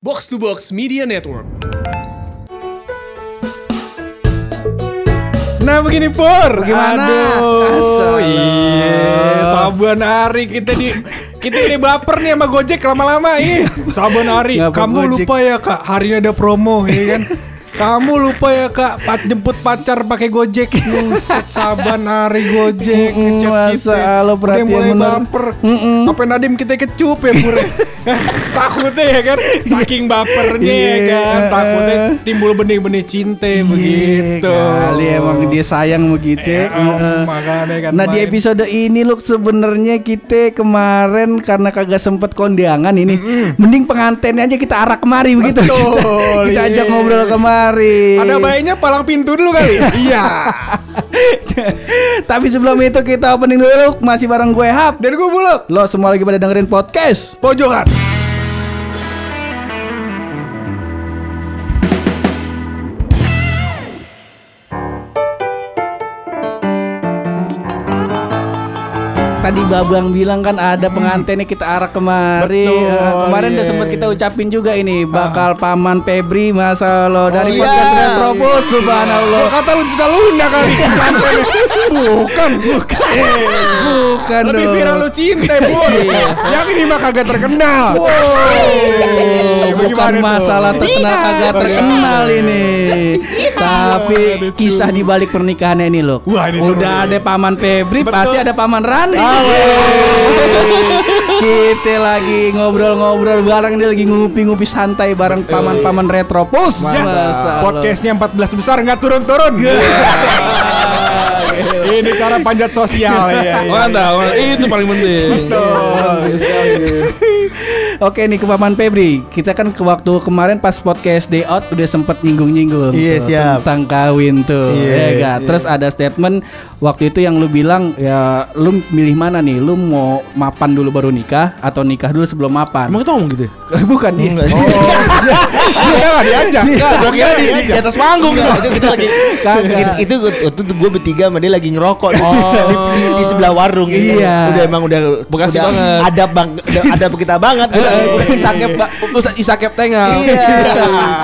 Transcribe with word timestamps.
Box 0.00 0.24
to 0.32 0.40
Box 0.40 0.72
Media 0.72 1.04
Network. 1.04 1.44
Nah 5.60 5.84
begini 5.84 6.08
Pur 6.08 6.64
Bagaimana? 6.64 7.04
Aduh. 7.36 8.16
Iya 8.16 9.44
Saban 9.44 10.00
hari 10.00 10.48
kita 10.48 10.72
di 10.72 10.88
Kita 11.36 11.68
ini 11.68 11.76
baper 11.76 12.16
nih 12.16 12.32
sama 12.32 12.48
Gojek 12.48 12.80
lama-lama 12.80 13.36
Ih 13.44 13.68
Saban 13.92 14.24
hari 14.24 14.56
Ngapa 14.56 14.72
Kamu 14.72 14.96
Gojek? 15.04 15.28
lupa 15.28 15.36
ya 15.38 15.56
kak 15.60 15.84
Hari 15.84 16.04
ini 16.08 16.16
ada 16.24 16.32
promo 16.32 16.88
ya 16.88 17.04
kan 17.16 17.20
kamu 17.80 18.12
lupa 18.20 18.48
ya 18.50 18.68
kak 18.68 19.00
Pat 19.00 19.20
jemput 19.24 19.56
pacar 19.58 20.04
pakai 20.04 20.28
Gojek 20.28 20.68
Saban 21.46 22.04
hari 22.04 22.44
Gojek 22.46 23.10
ngechat 23.10 23.52
masa 23.72 23.96
lo 24.20 24.36
Udah 24.36 24.36
perhatian 24.36 24.68
mulai 24.68 24.92
bener. 24.92 25.24
baper 25.24 25.44
Apa 26.06 26.22
Nadim 26.26 26.54
kita 26.54 26.76
kecup 26.76 27.18
ya 27.20 27.32
Pur 27.34 27.56
Takutnya 28.56 29.04
ya 29.08 29.20
kan 29.24 29.38
Saking 29.66 30.04
bapernya 30.06 30.68
ya 30.68 30.88
Iya. 31.00 31.20
kan 31.22 31.40
Takutnya 31.48 31.96
timbul 32.20 32.52
benih-benih 32.52 33.02
cinta 33.02 33.48
begitu 33.62 34.44
Iya, 34.44 34.68
Kali 34.82 35.06
emang 35.10 35.38
dia 35.48 35.64
sayang 35.64 36.04
begitu. 36.10 36.44
Heeh. 36.44 37.24
makanya 37.24 37.76
kan 37.80 37.92
Nah 37.92 38.04
di 38.06 38.18
main. 38.18 38.26
episode 38.26 38.64
ini 38.64 39.00
loh 39.02 39.16
sebenarnya 39.16 39.98
kita 39.98 40.52
kemarin 40.52 41.40
karena 41.40 41.70
kagak 41.70 41.98
sempet 41.98 42.32
kondangan 42.32 42.92
ini, 42.92 43.16
mending 43.56 43.84
pengantennya 43.84 44.44
aja 44.44 44.56
kita 44.56 44.74
arak 44.78 45.00
kemari 45.00 45.32
begitu. 45.34 45.62
Betul, 45.62 46.40
kita 46.48 46.60
ajak 46.66 46.84
iya. 46.84 46.90
ngobrol 46.90 47.24
kemari. 47.26 47.69
Ada 47.74 48.42
bayinya 48.42 48.74
palang 48.74 49.06
pintu 49.06 49.38
dulu 49.38 49.54
kali. 49.54 49.78
iya. 50.08 50.50
Tapi 52.30 52.46
sebelum 52.50 52.78
itu 52.82 53.00
kita 53.04 53.36
opening 53.36 53.60
dulu 53.60 54.00
masih 54.02 54.26
bareng 54.26 54.50
gue 54.50 54.68
Hap. 54.68 54.98
Dan 54.98 55.14
gue 55.14 55.28
buluk. 55.30 55.70
Lo 55.70 55.86
semua 55.86 56.10
lagi 56.10 56.26
pada 56.26 56.40
dengerin 56.40 56.66
podcast. 56.66 57.38
Pojokan. 57.38 58.09
Tadi 69.50 69.66
Babang 69.66 70.14
bilang 70.14 70.46
kan 70.46 70.62
ada 70.62 70.86
pengantinnya 70.86 71.42
kita 71.42 71.66
arak 71.66 71.90
kemari. 71.90 72.70
Betul, 72.70 72.86
Eh, 72.86 73.12
kemarin 73.26 73.50
udah 73.50 73.64
iya. 73.66 73.70
sempat 73.74 73.88
kita 73.90 74.06
ucapin 74.06 74.46
juga 74.46 74.78
ini 74.78 75.02
bakal 75.02 75.58
paman 75.58 76.06
Febri 76.06 76.54
masa 76.54 77.10
lo 77.10 77.26
dari 77.34 77.58
iya. 77.58 77.66
podcast 77.66 77.90
Retropus 77.98 78.64
subhanallah. 78.70 79.42
Gue 79.42 79.50
kata 79.50 79.70
lu 79.74 79.82
cinta 79.90 80.06
luna 80.06 80.46
kali. 80.54 80.74
Bukan. 81.90 82.50
Bukan. 82.62 83.10
Bukan 83.82 84.42
Lebih 84.46 84.62
dong. 84.62 84.74
viral 84.78 84.96
lu 84.96 85.08
cinta, 85.10 85.54
Bu. 85.58 85.74
Yang 86.46 86.66
ini 86.70 86.82
mah 86.86 86.98
kagak 86.98 87.26
terkenal. 87.26 87.84
Oh, 87.92 88.06
bukan 89.74 89.90
Bagaimana 89.90 90.14
tuh? 90.14 90.22
masalah 90.22 90.72
terkenal 90.72 91.16
kagak 91.18 91.54
terkenal 91.58 92.22
ini. 92.30 92.64
Tapi 93.52 94.20
kisah 94.54 94.88
di 94.88 95.02
balik 95.02 95.34
pernikahannya 95.34 95.90
ini 95.90 96.00
loh. 96.00 96.22
Wah, 96.24 96.46
ini 96.46 96.62
Udah 96.62 97.04
ada 97.04 97.18
paman 97.18 97.58
Febri, 97.58 98.06
Betul. 98.06 98.14
pasti 98.14 98.36
ada 98.38 98.52
paman 98.54 98.80
Rani. 98.80 99.18
Kita 101.40 101.96
lagi 101.96 102.52
ngobrol-ngobrol 102.52 103.40
bareng 103.42 103.74
dia 103.74 103.88
lagi 103.88 104.04
ngupi-ngupi 104.04 104.62
santai 104.62 105.16
bareng 105.16 105.42
paman-paman 105.42 106.06
Retropus. 106.06 106.84
Ya, 106.86 107.02
podcastnya 107.58 108.12
14 108.14 108.54
besar 108.54 108.76
nggak 108.78 109.00
turun-turun. 109.00 109.54
Ini 111.90 112.10
cara 112.16 112.36
panjat 112.40 112.70
sosial 112.72 113.30
ya. 113.42 113.66
Mantap, 113.66 114.12
mantap. 114.16 114.36
itu 114.38 114.64
paling 114.70 114.86
penting. 114.88 115.28
Oke 118.00 118.24
nih 118.24 118.40
ke 118.40 118.48
Paman 118.48 118.72
Febri 118.72 119.20
Kita 119.28 119.52
kan 119.52 119.68
ke 119.68 119.84
waktu 119.84 120.24
kemarin 120.24 120.56
pas 120.56 120.80
podcast 120.80 121.28
day 121.28 121.44
out 121.44 121.68
Udah 121.68 121.84
sempet 121.84 122.24
nyinggung-nyinggung 122.24 122.96
Iya, 122.96 123.14
tuh, 123.14 123.26
siap. 123.28 123.56
Tentang 123.60 123.84
kawin 123.84 124.40
tuh 124.40 124.72
Iya, 124.72 124.88
ya 124.88 124.96
gak? 124.96 125.36
iya. 125.36 125.44
Terus 125.44 125.64
ada 125.68 125.84
statement 125.86 126.40
Waktu 126.80 127.12
itu 127.12 127.20
yang 127.20 127.36
lu 127.36 127.44
bilang 127.44 127.92
Ya 128.00 128.48
lu 128.56 128.80
milih 128.88 129.12
mana 129.12 129.38
nih 129.38 129.60
Lu 129.60 129.76
mau 129.76 130.24
mapan 130.32 130.72
dulu 130.72 130.88
baru 130.88 131.12
nikah 131.12 131.52
Atau 131.60 131.84
nikah 131.84 132.08
dulu 132.08 132.24
sebelum 132.24 132.48
mapan 132.50 132.88
Emang 132.88 133.04
kita 133.04 133.12
ngomong 133.12 133.30
gitu 133.30 133.42
ya? 133.44 133.52
Bukan 133.92 134.12
dia 134.16 134.30
Dia 135.90 136.08
nggak 136.10 136.24
diajak. 136.24 136.64
Gua 136.96 137.12
kira 137.12 137.30
di, 137.36 137.44
di 137.68 137.74
atas 137.76 137.94
panggung 137.94 138.32
Enggak, 138.32 138.56
itu 138.56 138.68
kita 138.72 138.88
lagi 138.88 139.06
itu 140.00 140.14
itu 140.40 140.60
gue 140.64 140.90
bertiga 140.90 141.28
sama 141.28 141.36
dia 141.36 141.52
lagi 141.52 141.68
ngerokok 141.68 142.10
di, 142.12 142.20
di, 142.22 142.36
di, 142.88 143.02
di 143.12 143.24
sebelah 143.24 143.52
warung 143.52 143.88
gitu. 143.88 144.16
Iya. 144.16 144.54
udah 144.54 144.62
emang 144.64 144.82
udah 144.84 144.98
Bekasi 145.28 145.58
udah 145.58 145.66
banget. 145.68 146.00
ada 146.08 146.24
bang 146.26 146.48
udah 146.56 146.82
ada 146.88 147.04
kita 147.10 147.36
banget 147.36 147.68
Isakep, 148.30 148.70
Ustaz 149.12 149.34
Isakep 149.36 149.72
tengah. 149.74 150.08
iya 150.16 150.44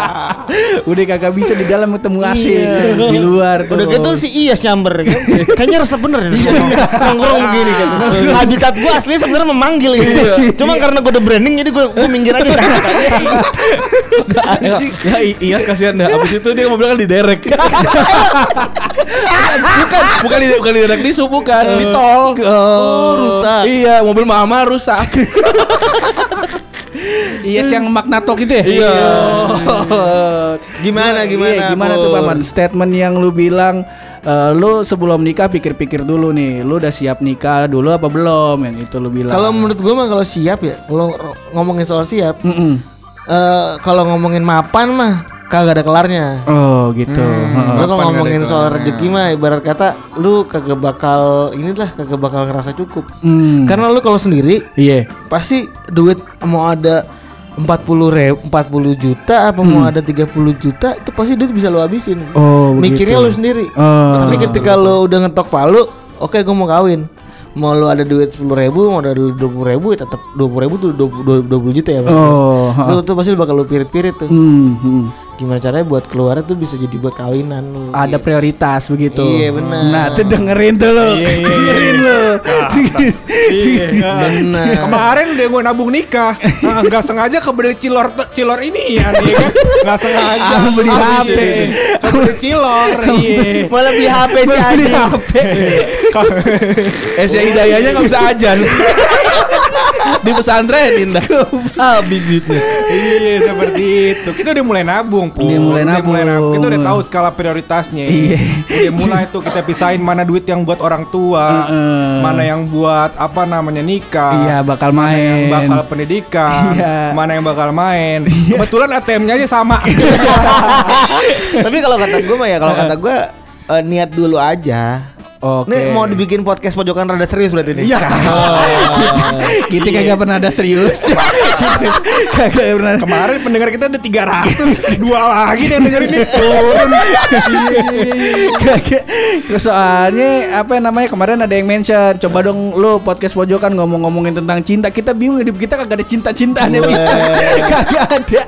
Udah 0.91 1.05
kagak 1.07 1.33
bisa 1.35 1.53
di 1.53 1.67
dalam 1.67 1.91
ketemu 1.93 2.19
Iya. 2.27 2.97
Di 2.97 3.19
luar 3.19 3.59
tuh 3.65 3.77
udah 3.77 3.87
gitu 3.87 4.11
si 4.17 4.29
Iyas 4.45 4.63
nyamber 4.63 5.05
kan. 5.05 5.21
kayaknya 5.53 5.85
resep 5.85 6.01
bener 6.01 6.33
nih 6.33 6.41
nongkrong 6.97 7.39
begini 7.39 7.73
kan 7.73 7.89
habitat 8.35 8.75
gue 8.75 8.89
asli 8.89 9.15
sebenarnya 9.17 9.49
memanggil 9.49 9.93
gitu 10.01 10.23
cuma 10.57 10.81
karena 10.81 11.05
gue 11.05 11.13
udah 11.13 11.23
branding 11.23 11.55
jadi 11.61 11.71
gue 11.71 11.85
gue 11.93 12.09
minggir 12.09 12.35
aja 12.35 12.49
Iya. 14.57 14.79
Ya, 15.05 15.19
ya, 15.21 15.37
Iyas 15.39 15.65
kasihan 15.69 15.93
dah. 15.93 16.09
Abis 16.09 16.41
itu 16.41 16.49
dia 16.53 16.67
mobil 16.67 16.89
kan 16.89 16.97
di 16.97 17.05
derek. 17.05 17.45
bukan, 19.61 20.03
bukan 20.25 20.39
di 20.41 20.47
bukan 20.57 20.73
di 20.73 20.81
derek 20.81 21.01
di 21.05 21.11
bukan 21.13 21.65
di 21.77 21.87
tol. 21.93 22.33
Oh, 22.41 23.11
rusak. 23.17 23.63
Iya, 23.69 24.01
mobil 24.01 24.25
mama 24.25 24.65
rusak. 24.65 25.05
Iya 27.43 27.63
yang 27.63 27.87
magnatok 27.89 28.43
itu 28.43 28.53
ya? 28.53 28.65
Iya. 28.67 28.93
Gimana, 30.81 31.25
gimana, 31.25 31.53
Iya, 31.53 31.69
gimana 31.73 31.95
Pur? 31.97 32.03
tuh 32.03 32.11
Paman? 32.13 32.39
Statement 32.43 32.93
yang 32.93 33.15
lu 33.17 33.31
bilang 33.31 33.85
eh, 34.21 34.51
lu 34.53 34.83
sebelum 34.83 35.23
nikah 35.23 35.47
pikir-pikir 35.47 36.03
dulu 36.03 36.33
nih, 36.33 36.61
lu 36.63 36.77
udah 36.77 36.91
siap 36.91 37.21
nikah 37.21 37.67
dulu 37.67 37.93
apa 37.93 38.09
belum? 38.09 38.67
Yang 38.67 38.77
itu 38.89 38.97
lu 38.99 39.09
bilang. 39.09 39.33
kalau 39.33 39.51
menurut 39.53 39.79
gue 39.79 39.93
mah 39.93 40.07
kalau 40.07 40.25
siap 40.25 40.61
ya 40.63 40.77
kalau 40.87 41.13
ngomongin 41.53 41.85
soal 41.85 42.05
siap 42.05 42.41
Mm-mm. 42.43 42.81
eh 43.27 43.69
kalau 43.81 44.07
ngomongin 44.11 44.43
mapan 44.43 44.91
mah 44.93 45.15
kagak 45.47 45.79
ada 45.79 45.83
kelarnya. 45.83 46.27
Oh, 46.45 46.91
gitu. 46.91 47.17
Heeh. 47.17 47.75
Lu 47.77 47.85
kalau 47.85 48.03
ngomongin 48.11 48.43
soal 48.43 48.71
rezeki 48.73 49.07
mah 49.07 49.31
ibarat 49.31 49.63
kata 49.63 49.89
lu 50.17 50.43
kagak 50.43 50.77
bakal 50.77 51.51
inilah 51.53 51.91
kagak 51.93 52.19
bakal 52.19 52.45
ngerasa 52.45 52.73
cukup. 52.73 53.07
Hmm. 53.21 53.63
Karena 53.65 53.89
lu 53.89 53.99
kalau 53.99 54.17
sendiri 54.17 54.67
Iya. 54.75 55.07
pasti 55.27 55.65
duit 55.89 56.19
mau 56.43 56.69
ada 56.69 57.07
40 57.57 57.65
ribu, 58.13 58.37
40 58.45 58.93
juta 58.95 59.49
apa 59.49 59.65
mau 59.65 59.89
ada 59.89 60.05
30 60.05 60.29
juta 60.55 60.93
itu 60.93 61.09
pasti 61.09 61.33
duit 61.35 61.51
bisa 61.51 61.73
lu 61.73 61.81
habisin. 61.81 62.21
Hmm. 62.21 62.37
Oh, 62.37 62.69
Mikirnya 62.75 63.17
begitu. 63.17 63.27
lu 63.27 63.31
sendiri. 63.33 63.65
Oh. 63.73 64.21
Tapi 64.21 64.35
ketika 64.43 64.77
lu 64.77 65.09
udah 65.09 65.25
ngetok 65.25 65.49
palu, 65.49 65.89
oke 66.19 66.37
gue 66.37 66.55
mau 66.55 66.69
kawin. 66.69 67.09
Mau 67.57 67.73
lu 67.73 67.89
ada 67.89 68.05
duit 68.05 68.29
10 68.29 68.53
ribu, 68.53 68.93
mau 68.93 69.01
ada 69.01 69.17
duit 69.17 69.33
20 69.33 69.65
ribu, 69.65 69.97
ya 69.97 70.05
tetap 70.05 70.21
20 70.37 70.61
ribu 70.61 70.75
tuh 70.77 70.91
20, 70.93 71.49
20 71.49 71.73
juta 71.73 71.89
ya 71.89 72.01
mas. 72.05 72.13
Oh. 72.13 72.69
Itu 72.77 73.01
tuh 73.01 73.15
pasti 73.17 73.33
bakal 73.33 73.57
lu 73.57 73.65
pirit-pirit 73.65 74.13
tuh. 74.13 74.29
Hmm, 74.29 74.77
hmm. 74.77 75.05
Gimana 75.37 75.61
caranya 75.61 75.85
buat 75.85 76.09
keluarnya 76.09 76.43
tuh 76.43 76.57
bisa 76.57 76.75
jadi 76.75 76.97
buat 76.97 77.13
kawinan 77.13 77.61
lu. 77.69 77.81
Ada 77.93 78.17
prioritas 78.17 78.89
begitu. 78.89 79.21
Iya, 79.21 79.53
benar. 79.53 79.81
Nah, 79.93 80.05
tuh 80.17 80.25
dengerin 80.25 80.75
tuh 80.75 80.91
lu. 80.91 81.09
Iya, 81.13 81.13
iya, 81.13 81.31
iya, 81.31 81.49
dengerin 81.53 81.97
lu. 82.01 82.21
Iya. 83.47 83.87
Bener. 84.27 84.75
Kemarin 84.81 85.27
dia 85.37 85.47
gue 85.47 85.63
nabung 85.63 85.91
nikah, 85.93 86.35
nah, 86.65 86.81
nggak 86.89 87.03
sengaja 87.05 87.39
kebeli 87.39 87.77
cilor 87.77 88.07
cilor 88.33 88.59
ini 88.65 88.97
ya, 88.97 89.13
nih 89.13 89.33
kan? 89.37 89.51
Nggak 89.85 89.99
sengaja. 90.01 90.47
Ah, 90.57 90.71
beli 90.73 90.91
HP. 90.91 91.39
Kebeli 92.01 92.33
cilor, 92.41 92.91
iya. 93.21 93.43
Malah 93.69 93.93
beli 93.93 94.09
HP 94.09 94.35
sih 94.41 94.57
Beli 94.57 94.87
aja. 94.89 95.03
HP. 95.13 95.33
Eh, 97.21 97.27
si 97.29 97.37
Hidayahnya 97.37 97.89
nggak 97.93 98.07
bisa 98.09 98.19
ajan. 98.33 98.57
di 100.17 100.33
pesantrenin 100.35 101.15
dah. 101.15 101.23
Habis 101.77 102.23
duitnya. 102.27 102.59
Iya 102.91 103.35
seperti 103.47 103.85
itu. 104.15 104.31
Kita 104.35 104.51
udah 104.55 104.65
mulai 104.67 104.83
nabung, 104.83 105.26
Pur. 105.31 105.47
Udah 105.47 105.61
mulai 105.61 105.83
nabung. 105.85 106.55
Kita 106.55 106.67
udah 106.69 106.81
tahu 106.83 106.99
skala 107.03 107.31
prioritasnya. 107.31 108.05
Iya. 108.07 108.39
Udah 108.67 108.93
mulai 108.93 109.23
tuh 109.29 109.41
kita 109.41 109.61
pisahin 109.63 110.03
mana 110.03 110.23
duit 110.23 110.45
yang 110.45 110.63
buat 110.63 110.79
orang 110.79 111.07
tua, 111.09 111.71
mana 112.21 112.43
yang 112.43 112.67
buat 112.67 113.15
apa 113.15 113.43
namanya 113.45 113.81
nikah. 113.81 114.35
Iya, 114.37 114.57
bakal 114.61 114.91
Mana 114.91 115.15
yang 115.15 115.39
main. 115.39 115.53
bakal 115.53 115.79
pendidikan, 115.87 116.75
Iya. 116.75 116.95
mana 117.13 117.31
yang 117.35 117.45
bakal 117.45 117.69
main. 117.71 118.25
Kebetulan 118.27 118.89
ATM-nya 118.93 119.35
aja 119.37 119.47
sama. 119.49 119.81
Tapi 121.65 121.77
kalau 121.81 121.97
kata 121.97 122.17
gue 122.21 122.37
mah 122.37 122.49
ya 122.49 122.59
kalau 122.59 122.75
kata 122.75 122.95
gue 122.97 123.17
eh, 123.73 123.83
niat 123.83 124.11
dulu 124.13 124.37
aja. 124.37 125.15
Oke. 125.37 125.69
Nih 125.69 125.93
mau 125.93 126.09
dibikin 126.09 126.41
podcast 126.41 126.73
pojokan 126.73 127.05
rada 127.05 127.29
serius 127.29 127.53
berarti 127.53 127.77
nih. 127.77 127.85
Iya. 127.93 127.99
Kita 129.73 129.89
kagak 129.97 130.17
pernah 130.17 130.37
ada 130.41 130.49
serius. 130.49 131.13
Kagak 132.33 132.65
pernah. 132.81 132.97
Kemarin 132.97 133.39
pendengar 133.45 133.69
kita 133.69 133.93
udah 133.93 134.01
300 134.01 135.03
Dua 135.03 135.21
lagi 135.21 135.69
yang 135.69 135.85
dengerin 135.85 136.09
ini 136.09 136.25
Turun 136.25 136.89
Kagak. 138.65 139.05
Terus 139.45 139.63
soalnya 139.69 140.63
apa 140.65 140.81
namanya 140.81 141.09
kemarin 141.13 141.39
ada 141.45 141.53
yang 141.53 141.69
mention, 141.69 142.17
coba 142.17 142.39
dong 142.49 142.73
lu 142.73 142.97
podcast 143.05 143.37
pojokan 143.37 143.77
ngomong-ngomongin 143.77 144.41
tentang 144.41 144.65
cinta. 144.65 144.89
Kita 144.89 145.13
bingung 145.13 145.37
hidup 145.37 145.61
kita 145.61 145.77
kagak 145.77 146.01
ada 146.01 146.07
cinta-cintaan 146.07 146.73
ya 146.73 146.81
bisa. 146.81 147.13
kagak 147.61 148.07
ada. 148.09 148.43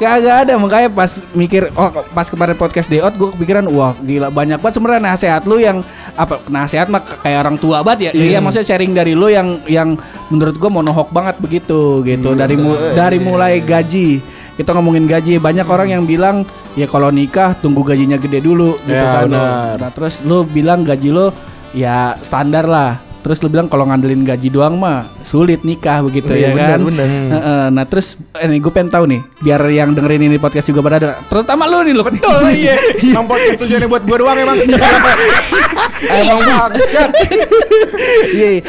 Kagak 0.00 0.36
ada 0.48 0.52
makanya 0.56 0.88
pas 0.88 1.20
mikir 1.36 1.68
oh 1.76 1.90
pas 2.16 2.26
kemarin 2.28 2.56
podcast 2.56 2.88
Deot 2.88 3.12
gue 3.16 3.28
kepikiran 3.36 3.64
wah 3.68 3.92
gila 4.00 4.32
banyak 4.32 4.58
banget 4.58 4.74
sebenarnya 4.80 5.02
nasihat 5.02 5.42
lu 5.44 5.60
yang 5.60 5.84
apa 6.22 6.34
nasihat 6.46 6.86
mah 6.86 7.02
kayak 7.02 7.38
orang 7.42 7.56
tua 7.56 7.82
banget 7.82 8.10
ya. 8.10 8.10
Iya. 8.14 8.38
Maksudnya 8.38 8.66
sharing 8.68 8.92
dari 8.92 9.12
lu 9.12 9.26
yang 9.26 9.60
yang 9.66 9.98
menurut 10.28 10.56
gue 10.56 10.70
monohok 10.70 11.10
banget 11.10 11.36
begitu 11.38 12.00
gitu. 12.02 12.32
Dari 12.32 12.54
mu- 12.54 12.78
dari 12.94 13.18
mulai 13.18 13.58
gaji. 13.58 14.22
Kita 14.52 14.72
ngomongin 14.72 15.08
gaji 15.08 15.36
banyak 15.36 15.64
orang 15.64 15.88
yang 15.90 16.04
bilang 16.04 16.44
ya 16.72 16.84
kalau 16.84 17.08
nikah 17.08 17.56
tunggu 17.56 17.80
gajinya 17.82 18.16
gede 18.16 18.40
dulu 18.40 18.76
gitu 18.84 18.94
Ya, 18.94 19.24
kan. 19.24 19.28
nah 19.28 19.90
terus 19.90 20.20
lu 20.22 20.44
bilang 20.44 20.84
gaji 20.84 21.08
lu 21.08 21.32
ya 21.72 22.12
standar 22.20 22.68
lah 22.68 23.00
terus 23.22 23.38
lu 23.38 23.46
bilang 23.46 23.64
kalau 23.64 23.82
ngandelin 23.84 24.20
gaji 24.20 24.48
doang 24.48 24.74
mah 24.74 25.06
sulit 25.22 25.62
nikah 25.62 26.02
begitu 26.02 26.28
ya 26.28 26.38
Iya, 26.42 26.48
benar, 26.52 26.68
kan 26.68 26.80
benar. 26.84 27.06
Heeh, 27.06 27.64
nah 27.70 27.84
terus 27.84 28.06
ini 28.36 28.58
gue 28.58 28.68
pengen 28.68 28.90
tahu 28.90 29.04
nih 29.06 29.20
biar 29.38 29.60
yang 29.68 29.90
dengerin 29.92 30.22
ini 30.24 30.36
podcast 30.36 30.66
juga 30.66 30.82
pada 30.82 30.96
ada 30.98 31.10
terutama 31.24 31.64
lu 31.64 31.80
nih 31.80 31.92
lu 31.92 32.02
Betul 32.02 32.50
iya 32.50 32.74
Emang 33.08 33.24
podcast 33.24 33.56
tujuannya 33.58 33.86
buat 33.86 34.02
gue 34.02 34.16
doang 34.18 34.36
emang 34.36 34.56
Emang 36.20 36.38
bagus 36.40 36.90
ya 36.90 37.04
Iya, 38.32 38.48
iya. 38.58 38.62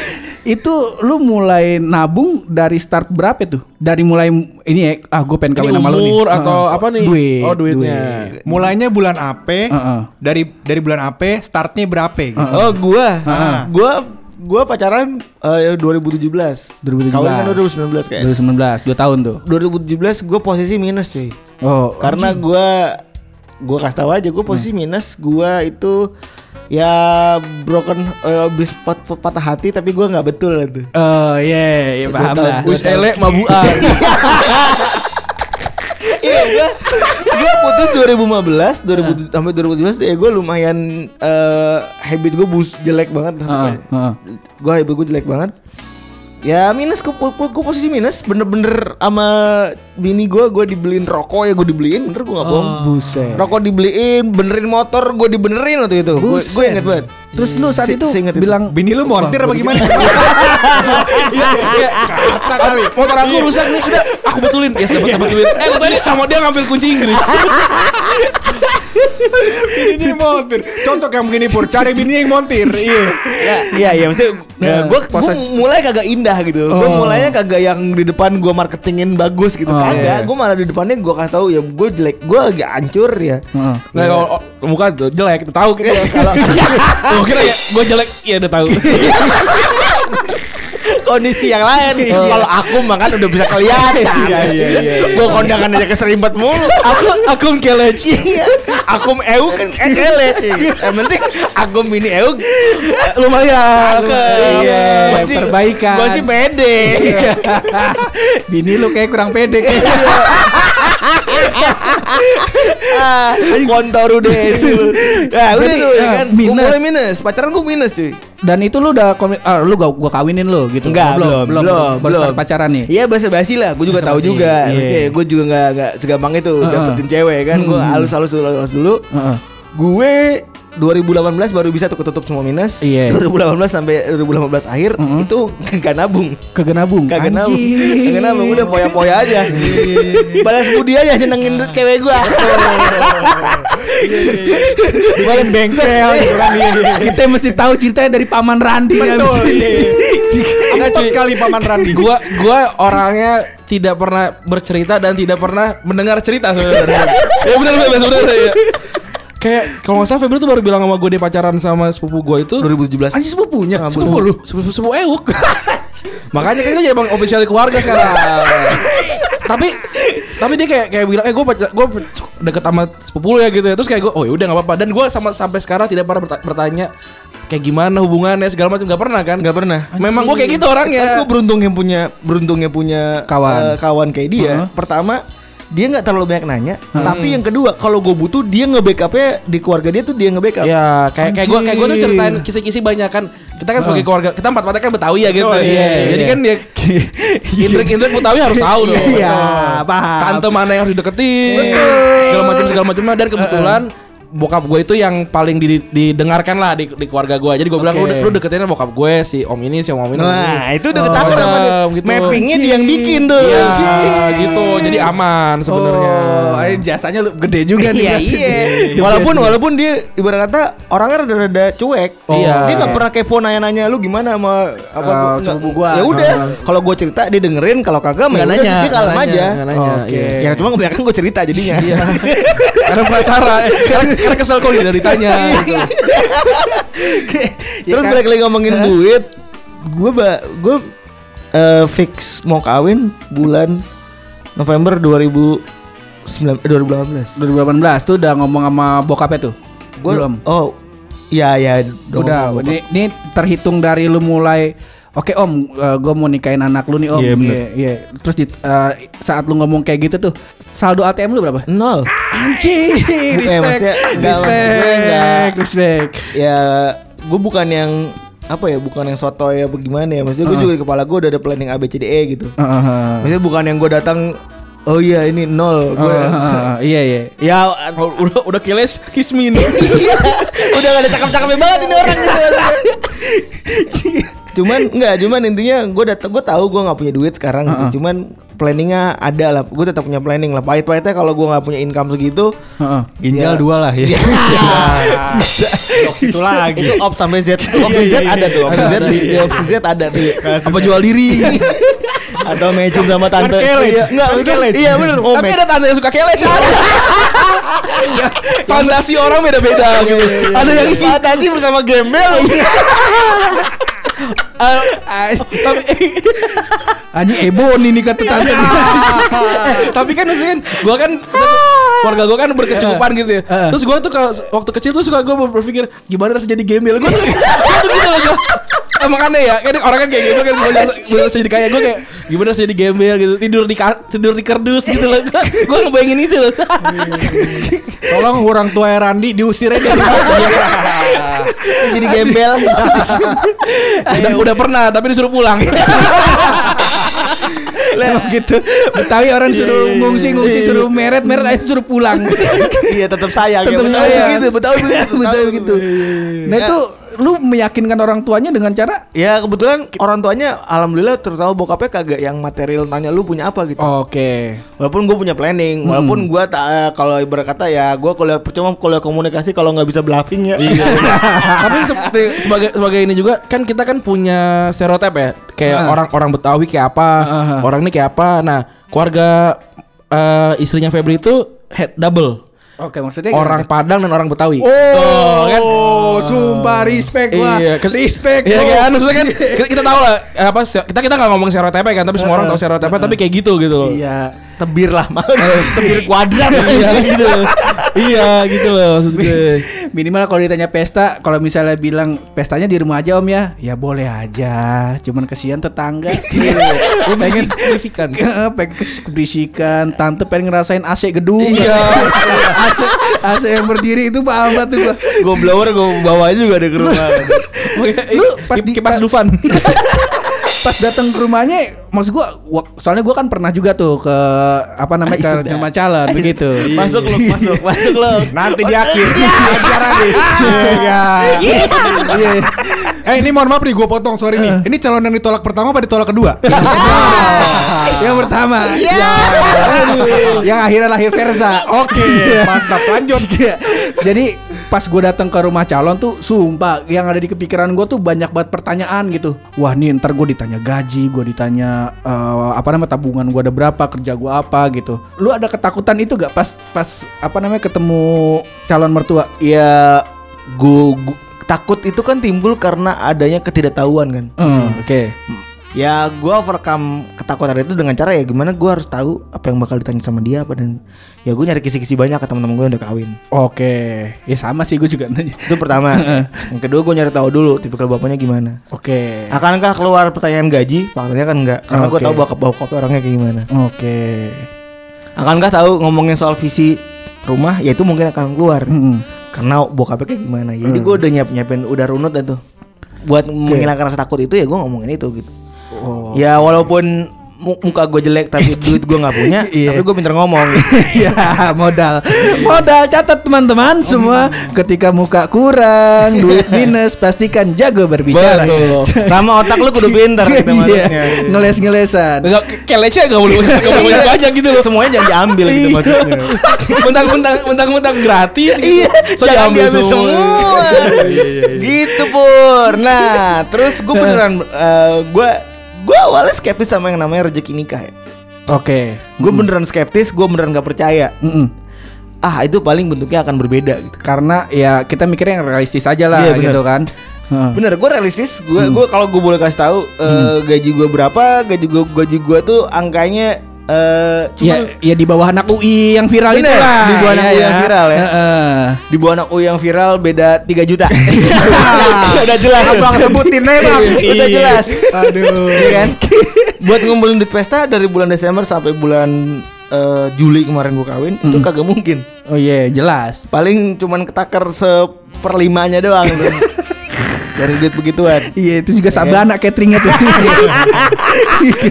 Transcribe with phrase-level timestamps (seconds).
[0.44, 0.70] Itu
[1.00, 3.64] lu mulai nabung dari start berapa tuh?
[3.74, 4.28] Dari mulai
[4.62, 6.04] ini ya, ah gue pengen kawin sama lu nih.
[6.06, 6.76] umur atau Heeh.
[6.76, 7.02] apa nih?
[7.02, 7.42] Duit.
[7.42, 7.96] Oh, duitnya.
[8.44, 10.00] Mulainya bulan AP Heeh.
[10.14, 13.58] Dari dari bulan AP Startnya berapa gitu Oh gua, Heeh.
[13.72, 13.92] gua
[14.44, 16.84] gua pacaran eh, 2017.
[16.84, 17.10] 2017.
[17.10, 18.22] Kawin kan 2019 kayak.
[18.28, 19.36] 2019, 2 tahun tuh.
[19.44, 21.32] 2017 gua posisi minus cuy.
[21.58, 23.00] Oh, Karena gua
[23.58, 26.12] gua kasih tahu aja gua posisi minus, gua itu
[26.66, 26.92] ya
[27.64, 30.84] broken eh, habis pat- patah hati tapi gua nggak betul itu.
[30.92, 32.60] Oh iya, iya paham tahun lah.
[32.64, 33.48] Wis elek mabuan.
[36.24, 36.68] Iya gua
[37.36, 40.78] gua putus 2015, 2000 sampai 2017 ya gua lumayan
[41.08, 43.44] eh, habit gua bus jelek banget.
[43.44, 44.12] Heeh, heeh.
[44.64, 45.52] Gua habit gua jelek banget.
[46.44, 47.16] Ya minus gue
[47.64, 49.26] posisi minus bener-bener sama
[49.94, 53.38] bini gue gue dibeliin rokok ya gue dibeliin bener gue nggak bohong Buset.
[53.38, 57.90] rokok dibeliin benerin motor gue dibenerin waktu itu gue gue inget banget Terus lu saat
[57.90, 58.38] itu itu.
[58.38, 59.74] bilang Bini lu montir apa gimana?
[59.74, 59.90] Iya,
[61.82, 61.88] iya.
[62.38, 62.82] Kata kali.
[62.94, 64.70] Motor aku rusak nih, udah aku betulin.
[64.78, 65.42] Ya, saya betulin.
[65.58, 67.18] Eh, lu tadi sama dia ngambil kunci Inggris.
[69.74, 70.60] Bini montir.
[70.62, 71.66] Cocok yang begini pur.
[71.66, 72.70] Cari bini yang montir.
[72.70, 73.02] Iya.
[73.42, 75.00] ya iya iya maksudnya Nah, gue
[75.52, 77.02] mulai kagak indah gitu gue Oh.
[77.02, 80.16] mulainya kagak yang di depan gue marketingin bagus gitu Oh, kagak iya.
[80.24, 83.76] gue malah di depannya gue kasih tahu ya gue jelek gue agak hancur ya Heeh.
[83.92, 85.92] Nggak, kalau oh, muka tuh jelek, tahu kita.
[86.08, 86.32] Kalau
[87.20, 88.66] oh, kira ya gue jelek, iya udah tahu.
[91.04, 92.08] kondisi yang lain.
[92.08, 94.04] Kalau aku makan udah bisa kelihatan.
[94.24, 95.08] Iya, iya, iya, iya.
[95.12, 96.66] gue kondangan aja keserimbat mulu.
[96.82, 98.00] Aku akum kelec.
[98.02, 98.44] iya.
[98.84, 101.20] Akum eu kan eh kelet sih yang penting
[101.54, 102.30] akum ini eu
[103.16, 104.04] Lumayan.
[104.04, 105.96] Iya, Gua sih- perbaikan.
[105.96, 106.76] gua sih pede.
[108.46, 109.60] Bini lu kayak kurang pede.
[109.60, 109.92] Kayaknya.
[113.64, 114.74] Kontor udah sih
[115.32, 116.54] nah udah tuh ya ah, kan minus.
[116.54, 118.12] mulai minus pacaran gue minus cuy
[118.44, 120.92] Dan itu lu udah komit ah lu gua, gua kawinin lu gitu.
[120.92, 121.64] Enggak, Oh, belum, belum,
[122.04, 122.20] belum.
[122.20, 122.84] start pacaran nih.
[122.92, 124.52] Iya basa basi lah, gue juga tahu Basa-basi, juga.
[124.52, 124.68] iya.
[124.68, 127.58] Maksudnya gue juga nggak nggak segampang itu dapetin cewek kan.
[127.64, 127.88] Gue Hmm.
[127.88, 128.94] halus halus dulu, halus dulu.
[129.00, 129.36] Heeh.
[129.72, 130.12] Gue
[130.76, 132.82] 2018 baru bisa tuh ketutup semua minus.
[132.82, 133.10] Iya.
[133.14, 135.24] 2018 sampai 2018 akhir Mm-mm.
[135.24, 135.38] itu
[135.70, 136.28] kagak nabung.
[136.50, 137.04] Kagak nabung.
[137.06, 137.54] Kagak nabung.
[137.54, 138.04] Anjing.
[138.10, 139.40] Kagak nabung udah poya-poya aja.
[140.42, 142.18] Balas budi aja nyenengin cewek gua.
[145.14, 145.86] Dibalas bengkel
[146.18, 146.52] gitu kan.
[146.54, 146.94] Iya, iya.
[147.10, 149.22] Kita mesti tahu ceritanya dari paman Randi Betul.
[149.22, 149.52] mesti.
[149.54, 150.90] Iya.
[150.90, 151.90] Empat kali paman Randi.
[151.94, 157.02] Gua gua orangnya tidak pernah bercerita dan tidak pernah mendengar cerita sebenarnya.
[157.48, 158.52] ya benar benar benar ya.
[159.44, 162.38] Kayak kalau nggak salah Febri tuh baru bilang sama gue dia pacaran sama sepupu gue
[162.42, 163.12] itu 2017.
[163.12, 163.76] Anjing sepupunya.
[163.86, 165.24] sepupu lu sepupu sepupu euk.
[166.36, 168.08] Makanya kan dia emang official keluarga sekarang.
[169.44, 169.68] tapi
[170.34, 171.86] tapi dia kayak kayak bilang eh gue gue
[172.42, 174.74] deket sama sepupu lu ya gitu ya terus kayak gue oh ya udah nggak apa-apa
[174.74, 176.86] dan gue sama sampai sekarang tidak pernah berta- bertanya
[177.44, 179.80] kayak gimana hubungannya segala macam nggak pernah kan Gak pernah.
[179.94, 183.60] memang gue kayak gitu orangnya Gue beruntung yang punya beruntungnya punya Kawan.
[183.62, 184.52] eh, kawan kayak dia.
[184.64, 184.68] Heeh.
[184.72, 185.20] Pertama
[185.74, 186.74] dia nggak terlalu banyak nanya.
[186.94, 190.64] Tapi yang kedua kalau gue butuh dia nge-backupnya di keluarga dia tuh dia nge-backup.
[190.64, 194.30] Ya kayak kayak gue kayak gue tuh ceritain kisi-kisi banyak kan kita kan sebagai keluarga
[194.34, 195.46] kita empat empatnya kan Betawi ya gitu.
[195.50, 196.30] Oh, iya, Jadi iya.
[196.30, 196.54] kan dia
[197.66, 199.04] intrik-intrik Betawi harus tahu dong.
[199.10, 199.36] Iya,
[199.82, 200.20] paham.
[200.22, 201.58] Tante mana yang harus dideketin
[202.30, 203.82] segala macam segala macamnya dan kebetulan
[204.34, 207.54] bokap gue itu yang paling di- didengarkan lah di, di keluarga gue.
[207.54, 208.18] Jadi gue bilang lu, Oke.
[208.18, 210.18] lu deketinnya bokap gue si om ini si om ini.
[210.18, 210.26] om ini.
[210.26, 211.58] Nah, itu udah Oh, ketahuan sama
[211.94, 212.04] gitu.
[212.04, 213.38] Mappingnya dia yang bikin tuh.
[213.38, 213.64] Iya
[214.36, 214.64] gitu.
[214.82, 216.14] Jadi aman sebenarnya.
[216.50, 218.04] Oh, ayo jasanya lu gede juga nih.
[218.04, 218.56] Iya iya.
[218.98, 222.10] Walaupun walaupun dia ibarat kata orangnya rada-rada cuek.
[222.26, 222.34] Oh.
[222.34, 222.54] Iya.
[222.66, 224.54] Dia nggak pernah kepo nanya-nanya lu gimana sama
[224.90, 225.90] apa Eh, sepupu nggak- gua.
[225.94, 226.48] Ya udah, Ah.
[226.60, 229.44] kalau gue cerita dia dengerin, kalau kagak mah Nggak ya nanya, dia kalem aja.
[230.02, 230.10] Oke.
[230.10, 230.26] iya.
[230.42, 231.76] Ya cuma kebanyakan gue cerita jadinya.
[231.78, 231.98] Iya.
[232.84, 235.32] karena penasaran, karena, karena kesel kok dia ditanya.
[235.64, 235.84] gitu.
[237.84, 239.24] Terus balik lagi ngomongin duit,
[239.92, 240.76] gue ba gue
[241.52, 243.78] eh, fix mau kawin bulan
[244.56, 245.60] November 2009
[246.42, 247.38] eh, 2018.
[247.38, 249.54] 2018 tuh udah ngomong sama bokapnya tuh.
[250.02, 250.32] Gua Belum.
[250.46, 250.74] Oh,
[251.30, 251.84] iya ya.
[252.10, 253.02] Udah, ini, ini
[253.34, 254.74] terhitung dari lu mulai
[255.14, 257.22] Oke om, gue mau nikahin anak lu nih om.
[257.22, 257.54] Iya, bener.
[257.54, 257.92] Iya, iya.
[258.18, 258.92] Terus di, eh,
[259.22, 260.32] saat lu ngomong kayak gitu tuh,
[260.74, 261.62] saldo ATM lu berapa?
[261.70, 262.02] Nol.
[262.34, 265.50] Anjing, Bukan, respect, maksudnya enggak, maksud gue respect, enggak.
[265.54, 266.10] respect.
[266.34, 266.58] Ya,
[267.30, 267.90] gue bukan yang
[268.50, 270.22] apa ya, bukan yang soto ya bagaimana ya.
[270.26, 272.50] Maksudnya gue juga di kepala gue udah ada planning A B C D E gitu.
[272.58, 273.12] Heeh.
[273.22, 274.34] Maksudnya bukan yang gue datang
[274.84, 276.18] Oh iya ini nol gue.
[276.84, 277.20] Iya iya.
[277.40, 279.56] Ya udah udah kiles kismin.
[280.76, 283.08] udah gak ada cakep-cakepnya banget ini orang gitu.
[284.54, 287.98] cuman enggak, cuman intinya gue datang gue tahu gue nggak punya duit sekarang gitu.
[287.98, 289.62] Cuman planningnya ada lah.
[289.66, 290.62] Gue tetap punya planning lah.
[290.62, 293.02] Pahit-pahitnya kalau gue nggak punya income segitu, Heeh.
[293.20, 293.58] Ginjal Ya.
[293.58, 294.06] dua lah ya.
[296.24, 296.82] itu lagi.
[296.86, 297.58] itu op sampai Z.
[297.58, 298.70] Opsi Z ada tuh.
[298.70, 300.22] Opsi Z di, opsi Z ada tuh.
[300.42, 301.38] Apa jual diri?
[302.44, 303.56] Atau matching sama tante.
[303.56, 304.28] Iya, enggak.
[304.76, 305.16] Iya bener.
[305.24, 306.44] Oh, Tapi ada tante yang suka keles.
[308.70, 310.24] Fantasi orang beda-beda gitu.
[310.52, 312.32] Ada yang fantasi bersama gembel.
[315.50, 316.06] Tapi
[317.14, 318.50] Anjing Ebon ini kata tante.
[319.96, 321.10] tapi kan maksudnya kan gua kan
[322.02, 323.42] keluarga gua kan berkecukupan gitu ya.
[323.46, 323.70] Heeh.
[323.70, 326.98] Terus gua tuh kalau waktu kecil tuh suka gua berpikir gimana rasanya jadi gembel.
[326.98, 327.14] Tuh, gua
[327.86, 328.36] tuh gitu loh gua.
[329.04, 331.98] Emang aneh ya, kan orang kan kayak gitu kan gua jadi kayak gua kayak
[332.32, 333.76] gimana rasanya jadi gembel gitu, tidur di
[334.08, 335.20] tidur di kardus gitu loh.
[335.68, 336.52] Gua ngebayangin itu loh.
[338.04, 339.92] Tolong orang tua Randi diusir aja.
[341.92, 342.52] Jadi gembel.
[344.04, 345.60] udah, udah pernah tapi disuruh pulang.
[347.94, 348.56] Emang gitu.
[348.94, 352.20] Betawi orang suruh ngungsi ngungsi suruh meret meret aja suruh pulang.
[352.90, 353.68] Iya tetap sayang.
[353.68, 354.28] Tetap Betawi sayang.
[354.28, 355.74] begitu, Betawi begitu, Betawi gitu.
[356.50, 356.78] Nah itu
[357.16, 362.38] lu meyakinkan orang tuanya dengan cara Ya kebetulan orang tuanya alhamdulillah terutama bokapnya kagak yang
[362.38, 363.78] material tanya lu punya apa gitu.
[363.78, 364.58] Oke.
[364.76, 368.74] Walaupun gue punya planning, walaupun gue tak eh, kalau ibarat kata ya gue kuliah percuma
[368.74, 370.56] kuliah komunikasi kalau nggak bisa bluffing ya.
[371.64, 374.40] Tapi se- sebagai sebagai ini juga kan kita kan punya
[374.70, 375.30] stereotip ya.
[375.54, 377.60] Kayak orang-orang Betawi kayak apa, Ah.
[377.60, 378.42] orang ini kayak apa.
[378.42, 379.58] Nah, keluarga
[380.08, 382.53] eh, istrinya Febri itu head double.
[382.74, 384.58] Oke maksudnya Orang Padang dan orang Betawi.
[384.58, 385.60] Oh, kan?
[386.26, 387.62] sumpah respect gua.
[387.62, 388.50] Iya, ke- respect.
[388.50, 389.26] Iya kan, maksudnya kan
[389.62, 392.46] kita, kita tahu lah eh, apa kita kita nggak ngomong stereotipnya kan, tapi semua orang
[392.50, 393.90] tahu stereotipnya, tapi kayak gitu gitu loh.
[393.94, 394.34] Iya.
[394.54, 395.06] Tebir lah,
[395.74, 396.50] tebir kuadrat.
[396.78, 397.44] iya gitu loh.
[397.94, 399.54] iya gitu loh maksud gue.
[399.94, 404.10] Minimal kalau ditanya pesta, kalau misalnya bilang pestanya di rumah aja om ya, ya boleh
[404.10, 404.54] aja.
[404.98, 406.10] Cuman kesian tetangga.
[407.06, 408.10] Gue pengen Berisikan.
[408.58, 409.94] pengen keberisikan.
[409.94, 411.46] Tante pengen ngerasain AC gedung.
[411.46, 411.78] Iya.
[412.66, 412.80] AC,
[413.22, 414.94] AC yang berdiri itu banget tuh gua.
[415.38, 417.06] blower gue bawa juga deh ke rumah.
[418.10, 419.30] Lu pas di- kipas Dufan.
[420.64, 424.16] Pas datang ke rumahnya, maksud gua, gua- soalnya gua kan pernah juga tuh ke
[424.80, 426.48] apa namanya ke rumah calon begitu.
[426.80, 428.14] masuk lu, masuk, masuk lu.
[428.32, 430.12] Nanti di akhir acara nih.
[430.80, 431.02] Iya.
[432.16, 432.32] Iya.
[433.04, 434.64] Eh ini mohon maaf nih gue potong sorry nih.
[434.64, 436.40] Ini calon yang ditolak pertama apa ditolak kedua?
[438.08, 438.64] yang pertama.
[438.80, 439.12] Ya.
[440.40, 441.68] yang akhirnya lahir Versa.
[441.84, 442.00] Oke,
[442.48, 443.20] mantap lanjut.
[443.36, 443.60] Iya.
[444.00, 444.24] Jadi
[444.68, 448.30] pas gue datang ke rumah calon tuh sumpah yang ada di kepikiran gue tuh banyak
[448.30, 449.38] banget pertanyaan gitu.
[449.60, 453.84] Wah nih ntar gue ditanya gaji, gue ditanya eh, apa namanya tabungan gue ada berapa,
[453.86, 454.98] kerja gue apa gitu.
[455.20, 456.88] Lu ada ketakutan itu gak pas pas
[457.22, 459.30] apa namanya ketemu calon mertua?
[459.38, 460.02] Ya
[460.56, 464.26] gue takut itu kan timbul karena adanya ketidaktahuan kan.
[464.40, 465.12] Hmm, Oke.
[465.74, 469.82] Ya gue overcome ketakutan itu dengan cara ya gimana gue harus tahu apa yang bakal
[469.82, 470.78] ditanya sama dia apa dan
[471.26, 473.10] ya gue nyari kisi-kisi banyak ke teman-teman gue yang udah kawin.
[473.34, 473.74] Oke.
[474.22, 475.34] Ya sama sih gue juga nanya.
[475.34, 475.98] Itu pertama.
[476.54, 478.62] yang kedua gue nyari tahu dulu tipikal bapaknya gimana.
[478.70, 479.26] Oke.
[479.34, 480.94] Akankah keluar pertanyaan gaji?
[480.94, 481.60] Faktanya kan enggak.
[481.66, 483.42] Karena gue tahu bapak bapak orangnya kayak gimana.
[483.66, 484.30] Oke.
[485.18, 486.78] Akankah tahu ngomongin soal visi
[487.26, 487.58] rumah?
[487.58, 488.62] Ya itu mungkin akan keluar.
[488.62, 489.02] Mm-mm.
[489.34, 490.54] Karena bokapnya kayak gimana.
[490.54, 492.38] Jadi gue udah nyiap nyiapin udah runut dah tuh.
[493.10, 495.43] Buat menghilangkan rasa takut itu ya gue ngomongin itu gitu.
[495.76, 496.14] Oh.
[496.14, 499.68] Ya walaupun mu- muka gue jelek tapi duit gue nggak punya, Iya.
[499.68, 500.48] tapi gue pinter ngomong.
[500.96, 501.12] ya
[501.52, 502.00] modal
[502.46, 508.86] modal catat teman-teman semua ketika muka kurang duit minus pastikan jago berbicara Betul.
[509.04, 510.86] Sama otak lu kudu pinter gitu Iya, maksudnya.
[511.28, 514.62] ngeles-ngelesan Enggak kelece enggak boleh enggak boleh banyak gitu loh.
[514.62, 515.74] Semuanya jangan diambil gitu Iya.
[515.74, 516.16] maksudnya.
[516.80, 518.68] Mentang-mentang mentang-mentang gratis gitu.
[518.80, 520.64] Iya, So jangan diambil diambil semua.
[521.58, 522.70] gitu pur.
[522.78, 523.04] Nah,
[523.46, 524.32] terus gue beneran
[525.06, 525.30] gue
[525.84, 527.92] gue awalnya skeptis sama yang namanya rezeki nikah ya.
[528.46, 528.80] oke
[529.16, 531.12] Gue beneran skeptis, gue beneran gak percaya.
[531.20, 531.48] Mm-mm.
[532.18, 533.96] Ah itu paling bentuknya akan berbeda gitu.
[533.98, 536.44] karena ya kita mikirnya yang realistis aja lah Iya, bener.
[536.50, 536.82] gitu kan
[537.24, 537.50] Heeh.
[537.52, 538.36] Bener, gue realistis.
[538.42, 538.72] Gue Hmm.
[538.72, 542.60] gue kalau gue boleh kasih tahu eh, gaji gue berapa, gaji gue gaji gue tuh
[542.66, 546.84] angkanya eh Ya, cuma ya di bawah anak UI yang viral itu lah.
[546.84, 547.98] di bawah anak Iya, UI yang viral ya.
[547.98, 548.60] Heeh.
[548.84, 550.86] di bawah anak U yang viral beda 3 juta.
[552.24, 552.64] Udah jelas.
[552.70, 553.82] Abang sebutin aja bang.
[554.06, 554.64] Udah jelas.
[554.90, 555.48] Aduh.
[555.48, 555.88] Iya kan?
[556.60, 561.36] Buat ngumpulin duit pesta dari bulan Desember sampai bulan eh, Juli kemarin gue kawin itu
[561.38, 562.00] kagak mungkin.
[562.24, 563.28] Oh iya, jelas.
[563.28, 566.08] Paling cuman ketakar seperlimanya doang
[567.34, 568.20] dari duit begituan.
[568.38, 569.92] Iya, itu juga sabana cateringnya tuh.